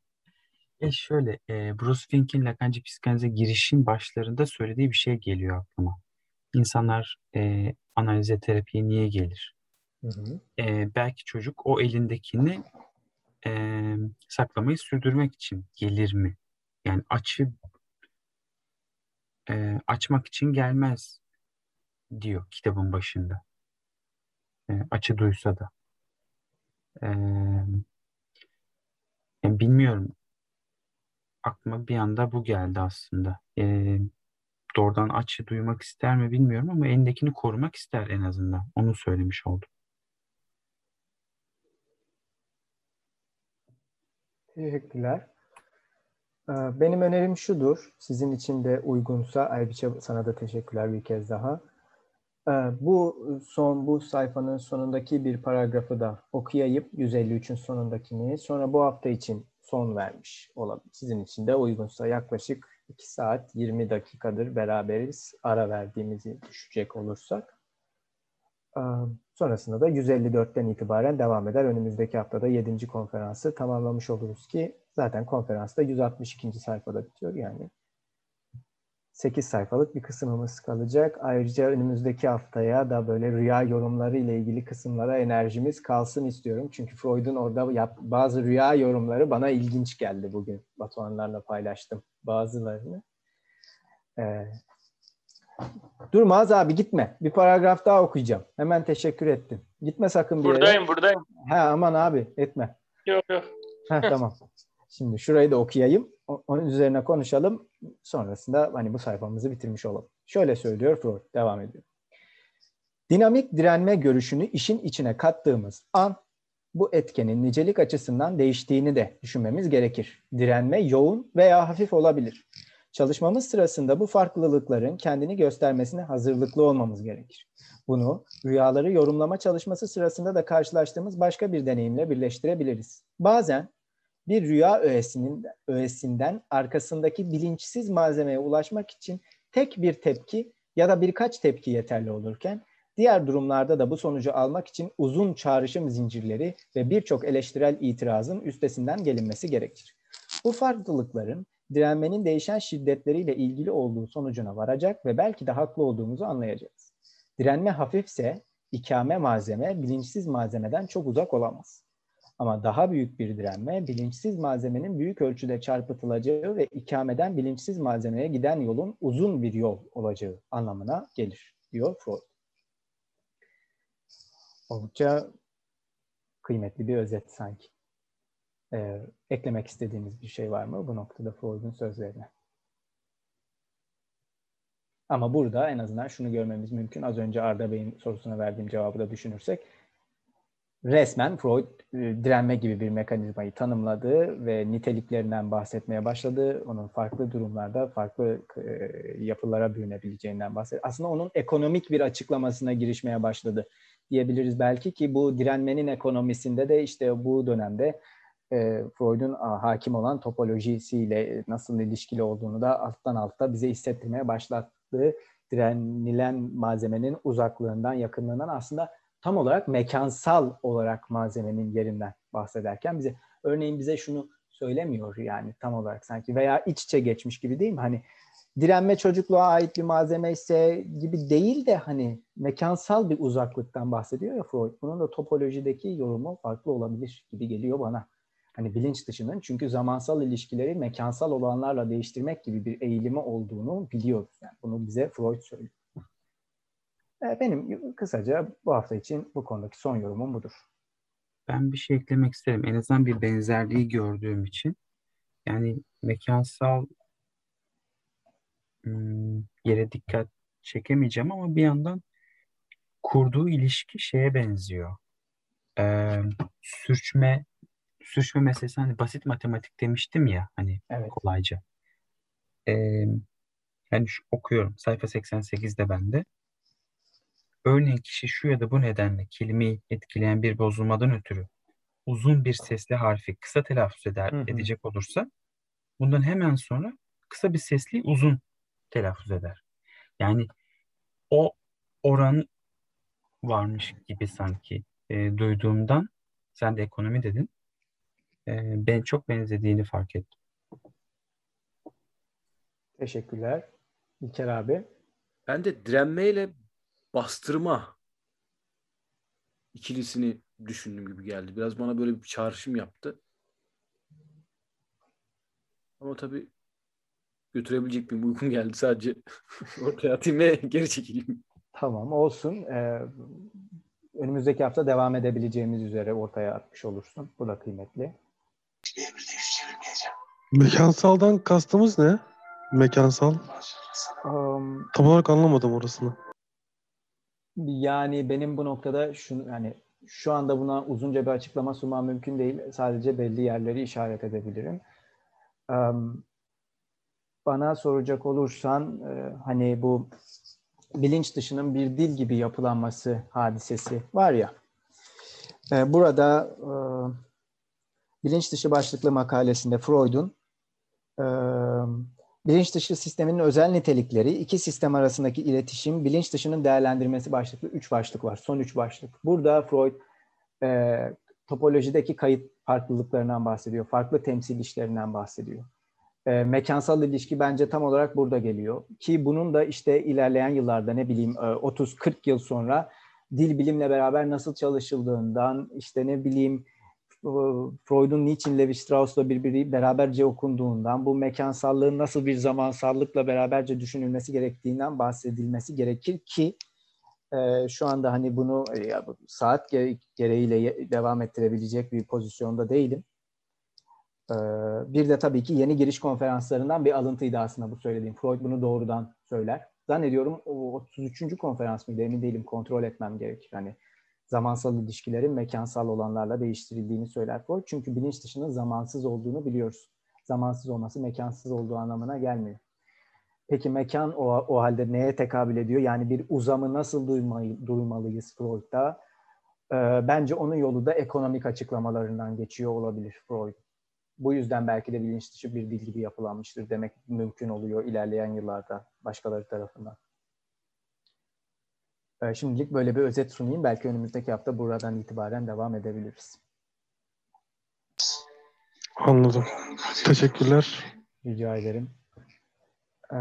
[0.81, 6.01] E şöyle, e, Bruce Fink'in Lacancı psikanalize girişin başlarında söylediği bir şey geliyor aklıma.
[6.55, 9.57] İnsanlar e, analize terapiye niye gelir?
[10.01, 10.41] Hı hı.
[10.59, 12.63] E, belki çocuk o elindekini
[13.47, 13.95] e,
[14.29, 16.37] saklamayı sürdürmek için gelir mi?
[16.85, 17.53] Yani açı
[19.51, 21.21] e, açmak için gelmez
[22.21, 23.43] diyor kitabın başında.
[24.71, 25.71] E, açı duysa da.
[27.03, 27.07] E,
[29.43, 30.15] yani bilmiyorum.
[31.43, 33.41] Aklıma bir anda bu geldi aslında.
[33.59, 33.99] E,
[34.77, 38.67] doğrudan açı duymak ister mi bilmiyorum ama elindekini korumak ister en azından.
[38.75, 39.69] Onu söylemiş oldum.
[44.55, 45.27] Teşekkürler.
[46.49, 47.91] Ee, Benim önerim şudur.
[47.99, 51.61] Sizin için de uygunsa Aybiç'e sana da teşekkürler bir kez daha.
[52.51, 56.85] Ee, Bu son bu sayfanın sonundaki bir paragrafı da okuyayım.
[56.97, 58.39] 153'ün sonundakini.
[58.39, 60.91] Sonra bu hafta için son vermiş olabilir.
[60.93, 65.35] Sizin için de uygunsa yaklaşık 2 saat 20 dakikadır beraberiz.
[65.43, 67.59] Ara verdiğimizi düşecek olursak.
[68.77, 68.81] Ee,
[69.35, 71.65] Sonrasında da 154'ten itibaren devam eder.
[71.65, 72.87] Önümüzdeki haftada 7.
[72.87, 76.61] konferansı tamamlamış oluruz ki zaten konferans da 162.
[76.61, 77.35] sayfada bitiyor.
[77.35, 77.71] Yani
[79.21, 81.19] 8 sayfalık bir kısmımız kalacak.
[81.23, 86.69] Ayrıca önümüzdeki haftaya da böyle rüya yorumları ile ilgili kısımlara enerjimiz kalsın istiyorum.
[86.73, 90.67] Çünkü Freud'un orada yap, bazı rüya yorumları bana ilginç geldi bugün.
[90.79, 93.03] Batuhanlarla paylaştım bazılarını.
[94.19, 94.47] Ee,
[96.13, 97.17] Durmaz abi gitme.
[97.21, 98.45] Bir paragraf daha okuyacağım.
[98.57, 99.61] Hemen teşekkür ettim.
[99.83, 100.57] Gitme sakın bir yere.
[100.57, 101.27] Buradayım buradayım.
[101.49, 102.77] Ha aman abi etme.
[103.07, 103.45] Yok yok.
[103.89, 104.33] Ha tamam.
[104.89, 106.09] Şimdi şurayı da okuyayım.
[106.47, 107.69] Onun üzerine konuşalım.
[108.03, 110.09] Sonrasında hani bu sayfamızı bitirmiş olalım.
[110.27, 111.21] Şöyle söylüyor Freud.
[111.35, 111.85] Devam ediyor.
[113.11, 116.17] Dinamik direnme görüşünü işin içine kattığımız an
[116.75, 120.25] bu etkenin nicelik açısından değiştiğini de düşünmemiz gerekir.
[120.39, 122.49] Direnme yoğun veya hafif olabilir.
[122.93, 127.49] Çalışmamız sırasında bu farklılıkların kendini göstermesine hazırlıklı olmamız gerekir.
[127.89, 133.05] Bunu rüyaları yorumlama çalışması sırasında da karşılaştığımız başka bir deneyimle birleştirebiliriz.
[133.19, 133.69] Bazen
[134.29, 139.21] bir rüya öğesinin öğesinden arkasındaki bilinçsiz malzemeye ulaşmak için
[139.53, 142.65] tek bir tepki ya da birkaç tepki yeterli olurken
[142.97, 149.05] diğer durumlarda da bu sonucu almak için uzun çağrışım zincirleri ve birçok eleştirel itirazın üstesinden
[149.05, 149.97] gelinmesi gerekir.
[150.45, 156.93] Bu farklılıkların direnmenin değişen şiddetleriyle ilgili olduğu sonucuna varacak ve belki de haklı olduğumuzu anlayacağız.
[157.39, 158.43] Direnme hafifse
[158.73, 161.85] ikame malzeme bilinçsiz malzemeden çok uzak olamaz.
[162.41, 168.61] Ama daha büyük bir direnme bilinçsiz malzemenin büyük ölçüde çarpıtılacağı ve ikameden bilinçsiz malzemeye giden
[168.61, 172.21] yolun uzun bir yol olacağı anlamına gelir diyor Freud.
[174.69, 175.31] Oldukça
[176.43, 177.69] kıymetli bir özet sanki.
[178.73, 182.29] Ee, eklemek istediğiniz bir şey var mı bu noktada Freud'un sözlerine?
[185.09, 187.03] Ama burada en azından şunu görmemiz mümkün.
[187.03, 189.67] Az önce Arda Bey'in sorusuna verdiğim cevabı da düşünürsek
[190.85, 191.65] resmen Freud
[191.95, 196.65] e, direnme gibi bir mekanizmayı tanımladı ve niteliklerinden bahsetmeye başladı.
[196.67, 200.81] Onun farklı durumlarda farklı e, yapılara bürünebileceğinden bahsetti.
[200.83, 203.67] Aslında onun ekonomik bir açıklamasına girişmeye başladı
[204.11, 208.01] diyebiliriz belki ki bu direnmenin ekonomisinde de işte bu dönemde
[208.53, 215.15] e, Freud'un hakim olan topolojisiyle nasıl ilişkili olduğunu da alttan alta bize hissettirmeye başlattığı
[215.53, 223.97] direnilen malzemenin uzaklığından, yakınlığından aslında tam olarak mekansal olarak malzemenin yerinden bahsederken bize örneğin bize
[223.97, 227.81] şunu söylemiyor yani tam olarak sanki veya iç içe geçmiş gibi değil mi?
[227.81, 228.03] Hani
[228.61, 234.43] direnme çocukluğa ait bir malzeme ise gibi değil de hani mekansal bir uzaklıktan bahsediyor ya
[234.43, 234.73] Freud.
[234.83, 238.09] Bunun da topolojideki yorumu farklı olabilir gibi geliyor bana.
[238.57, 244.39] Hani bilinç dışının çünkü zamansal ilişkileri mekansal olanlarla değiştirmek gibi bir eğilimi olduğunu biliyoruz.
[244.43, 245.80] Yani bunu bize Freud söylüyor.
[247.23, 250.53] E, Benim kısaca bu hafta için bu konudaki son yorumum budur.
[251.49, 252.65] Ben bir şey eklemek isterim.
[252.67, 254.77] En azından bir benzerliği gördüğüm için.
[255.47, 256.87] Yani mekansal
[258.85, 260.29] hmm, yere dikkat
[260.63, 262.03] çekemeyeceğim ama bir yandan
[263.03, 264.97] kurduğu ilişki şeye benziyor.
[265.79, 266.23] Ee,
[266.63, 267.45] sürçme
[268.03, 271.11] sürçme meselesi hani basit matematik demiştim ya hani Evet.
[271.11, 271.63] kolayca.
[272.69, 273.05] Ee,
[273.93, 276.25] yani şu, okuyorum sayfa 88'de bende.
[277.65, 281.47] Örneğin kişi şu ya da bu nedenle kelimeyi etkileyen bir bozulmadan ötürü
[282.07, 284.45] uzun bir sesli harfi kısa telaffuz eder, Hı hı.
[284.47, 285.31] edecek olursa
[286.01, 286.93] bundan hemen sonra
[287.29, 288.41] kısa bir sesli uzun
[288.91, 289.63] telaffuz eder.
[290.19, 290.47] Yani
[291.31, 291.53] o
[292.03, 292.49] oran
[293.45, 296.09] varmış gibi sanki e, duyduğumdan
[296.53, 297.49] sen de ekonomi dedin.
[298.49, 298.53] E,
[298.87, 300.41] ben çok benzediğini fark ettim.
[302.99, 303.65] Teşekkürler.
[304.21, 304.85] İlker abi.
[305.47, 306.51] Ben de direnmeyle
[307.15, 307.97] bastırma
[309.75, 311.57] ikilisini düşündüğüm gibi geldi.
[311.57, 313.21] Biraz bana böyle bir çağrışım yaptı.
[316.01, 316.49] Ama tabii
[317.53, 319.15] götürebilecek bir uykum geldi sadece.
[319.87, 321.45] Ortaya atayım ve geri çekileyim.
[321.73, 322.55] Tamam olsun.
[322.63, 323.03] Ee,
[324.15, 327.33] önümüzdeki hafta devam edebileceğimiz üzere ortaya atmış olursun.
[327.39, 328.15] Bu da kıymetli.
[330.53, 332.19] Mekansaldan kastımız ne?
[332.73, 333.35] Mekansal.
[334.25, 336.17] Um, Tam olarak anlamadım orasını.
[337.57, 339.75] Yani benim bu noktada şunu yani
[340.07, 342.61] şu anda buna uzunca bir açıklama sunmam mümkün değil.
[342.73, 344.81] Sadece belli yerleri işaret edebilirim.
[347.47, 349.01] Bana soracak olursan
[349.45, 350.09] hani bu
[350.95, 354.53] bilinç dışının bir dil gibi yapılanması hadisesi var ya.
[355.87, 356.57] Burada
[358.25, 360.35] bilinç dışı başlıklı makalesinde Freud'un
[362.47, 368.25] Bilinç dışı sistemin özel nitelikleri, iki sistem arasındaki iletişim, bilinç dışının değerlendirmesi başlıklı üç başlık
[368.25, 368.37] var.
[368.37, 369.11] Son üç başlık.
[369.25, 369.95] Burada Freud
[370.63, 370.99] e,
[371.47, 373.85] topolojideki kayıt farklılıklarından bahsediyor.
[373.85, 375.65] Farklı temsil işlerinden bahsediyor.
[376.27, 378.85] E, mekansal ilişki bence tam olarak burada geliyor.
[379.01, 382.91] Ki bunun da işte ilerleyen yıllarda ne bileyim 30-40 yıl sonra
[383.37, 386.65] dil bilimle beraber nasıl çalışıldığından, işte ne bileyim
[387.85, 394.99] Freud'un niçin Levi Strauss'la birbiri beraberce okunduğundan, bu mekansallığın nasıl bir zamansallıkla beraberce düşünülmesi gerektiğinden
[394.99, 396.57] bahsedilmesi gerekir ki
[397.33, 398.93] e, şu anda hani bunu e,
[399.27, 399.71] saat
[400.17, 403.05] gereğiyle devam ettirebilecek bir pozisyonda değilim.
[404.31, 404.37] E,
[404.87, 408.15] bir de tabii ki yeni giriş konferanslarından bir alıntıydı aslında bu söylediğim.
[408.15, 409.61] Freud bunu doğrudan söyler.
[409.87, 411.37] Zannediyorum o 33.
[411.37, 413.51] konferans mıydı emin değilim kontrol etmem gerekir.
[413.53, 413.77] Hani
[414.31, 417.63] zamansal ilişkilerin mekansal olanlarla değiştirildiğini söyler Freud.
[417.67, 419.91] Çünkü bilinç dışının zamansız olduğunu biliyoruz.
[420.25, 422.59] Zamansız olması mekansız olduğu anlamına gelmiyor.
[423.49, 425.81] Peki mekan o, o halde neye tekabül ediyor?
[425.81, 429.01] Yani bir uzamı nasıl duymayı, duymalıyız Freud'da?
[429.73, 433.55] Ee, bence onun yolu da ekonomik açıklamalarından geçiyor olabilir Freud.
[434.19, 438.87] Bu yüzden belki de bilinç dışı bir dil gibi yapılanmıştır demek mümkün oluyor ilerleyen yıllarda
[439.03, 439.97] başkaları tarafından.
[442.23, 443.65] Ee, şimdilik böyle bir özet sunayım.
[443.65, 446.39] Belki önümüzdeki hafta buradan itibaren devam edebiliriz.
[448.97, 449.45] Anladım.
[450.05, 450.85] Teşekkürler.
[451.27, 451.91] Rica ederim.
[453.13, 453.17] Ee,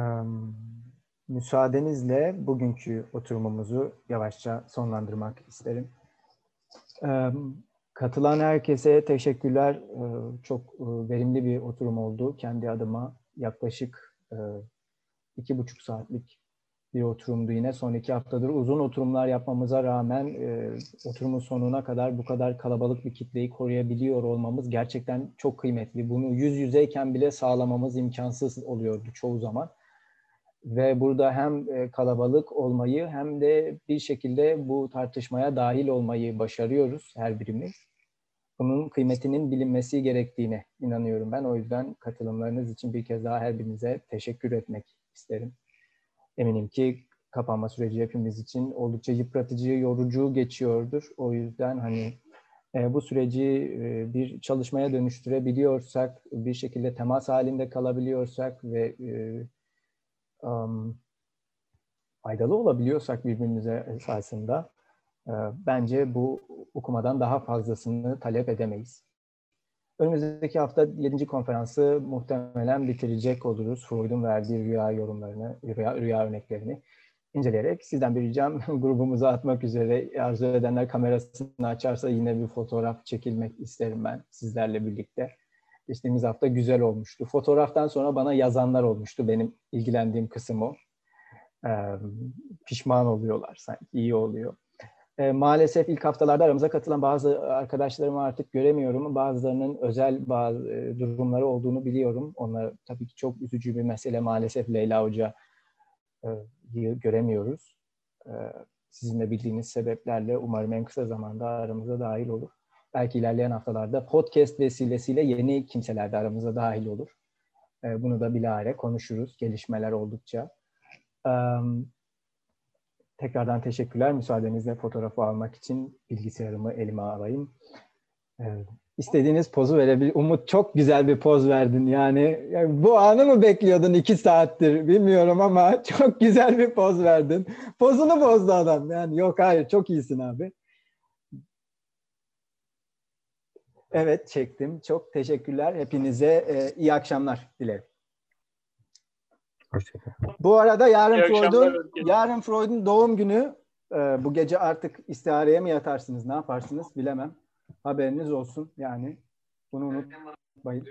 [1.27, 5.91] müsaadenizle bugünkü oturumumuzu yavaşça sonlandırmak isterim.
[7.03, 7.29] Ee,
[7.93, 9.75] katılan herkese teşekkürler.
[9.75, 12.37] Ee, çok e, verimli bir oturum oldu.
[12.37, 14.37] Kendi adıma yaklaşık e,
[15.37, 16.39] iki buçuk saatlik
[16.93, 17.73] bir oturumdu yine.
[17.73, 23.13] Son iki haftadır uzun oturumlar yapmamıza rağmen e, oturumun sonuna kadar bu kadar kalabalık bir
[23.13, 26.09] kitleyi koruyabiliyor olmamız gerçekten çok kıymetli.
[26.09, 29.69] Bunu yüz yüzeyken bile sağlamamız imkansız oluyordu çoğu zaman.
[30.65, 37.13] Ve burada hem e, kalabalık olmayı hem de bir şekilde bu tartışmaya dahil olmayı başarıyoruz
[37.17, 37.71] her birimiz.
[38.59, 41.43] Bunun kıymetinin bilinmesi gerektiğine inanıyorum ben.
[41.43, 45.53] O yüzden katılımlarınız için bir kez daha her birinize teşekkür etmek isterim
[46.39, 51.09] eminim ki kapanma süreci hepimiz için oldukça yıpratıcı, yorucu geçiyordur.
[51.17, 52.13] O yüzden hani
[52.75, 53.43] e, bu süreci
[53.81, 59.11] e, bir çalışmaya dönüştürebiliyorsak, bir şekilde temas halinde kalabiliyorsak ve e,
[60.47, 60.99] um,
[62.23, 64.69] faydalı olabiliyorsak birbirimize esasında
[65.27, 65.33] e,
[65.65, 66.41] bence bu
[66.73, 69.08] okumadan daha fazlasını talep edemeyiz.
[69.99, 71.25] Önümüzdeki hafta 7.
[71.25, 73.85] konferansı muhtemelen bitirecek oluruz.
[73.89, 76.81] Freud'un verdiği rüya yorumlarını, rüya, rüya örneklerini
[77.33, 83.59] inceleyerek sizden bir ricam grubumuza atmak üzere arzu edenler kamerasını açarsa yine bir fotoğraf çekilmek
[83.59, 85.29] isterim ben sizlerle birlikte.
[85.87, 87.25] Geçtiğimiz hafta güzel olmuştu.
[87.25, 89.27] Fotoğraftan sonra bana yazanlar olmuştu.
[89.27, 90.75] Benim ilgilendiğim kısım o.
[91.65, 91.69] Ee,
[92.65, 93.85] pişman oluyorlar sanki.
[93.93, 94.55] iyi oluyor.
[95.19, 99.15] E, maalesef ilk haftalarda aramıza katılan bazı arkadaşlarımı artık göremiyorum.
[99.15, 102.33] Bazılarının özel bazı e, durumları olduğunu biliyorum.
[102.35, 104.19] Onlar tabii ki çok üzücü bir mesele.
[104.19, 105.33] Maalesef Leyla Hoca
[106.23, 106.29] e,
[106.93, 107.75] göremiyoruz.
[108.25, 108.33] E,
[108.89, 112.49] sizin de bildiğiniz sebeplerle umarım en kısa zamanda aramıza dahil olur.
[112.93, 117.09] Belki ilerleyen haftalarda podcast vesilesiyle yeni kimseler de aramıza dahil olur.
[117.83, 120.49] E, bunu da bilahare konuşuruz gelişmeler oldukça.
[121.25, 121.91] Um,
[123.19, 124.13] Tekrardan teşekkürler.
[124.13, 127.53] Müsaadenizle fotoğrafı almak için bilgisayarımı elime alayım.
[128.39, 128.65] Ee,
[128.97, 130.11] istediğiniz pozu verebilir.
[130.15, 131.87] Umut çok güzel bir poz verdin.
[131.87, 137.47] Yani, yani bu anı mı bekliyordun iki saattir bilmiyorum ama çok güzel bir poz verdin.
[137.79, 138.91] Pozunu bozdu adam.
[138.91, 140.51] Yani yok hayır çok iyisin abi.
[143.91, 144.79] Evet çektim.
[144.79, 145.75] Çok teşekkürler.
[145.75, 147.83] Hepinize e, iyi akşamlar dilerim.
[149.73, 150.35] Hoşçakalın.
[150.39, 153.55] Bu arada yarın Freud'un yarın Freud'un doğum günü.
[153.91, 156.25] E, bu gece artık istihareye mi yatarsınız?
[156.25, 156.87] Ne yaparsınız?
[156.95, 157.35] Bilemem.
[157.83, 158.71] Haberiniz olsun.
[158.77, 159.17] Yani
[159.71, 160.85] bunu unutmayın.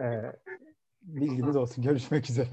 [0.00, 0.32] E,
[1.02, 1.84] bilginiz olsun.
[1.84, 2.48] Görüşmek üzere.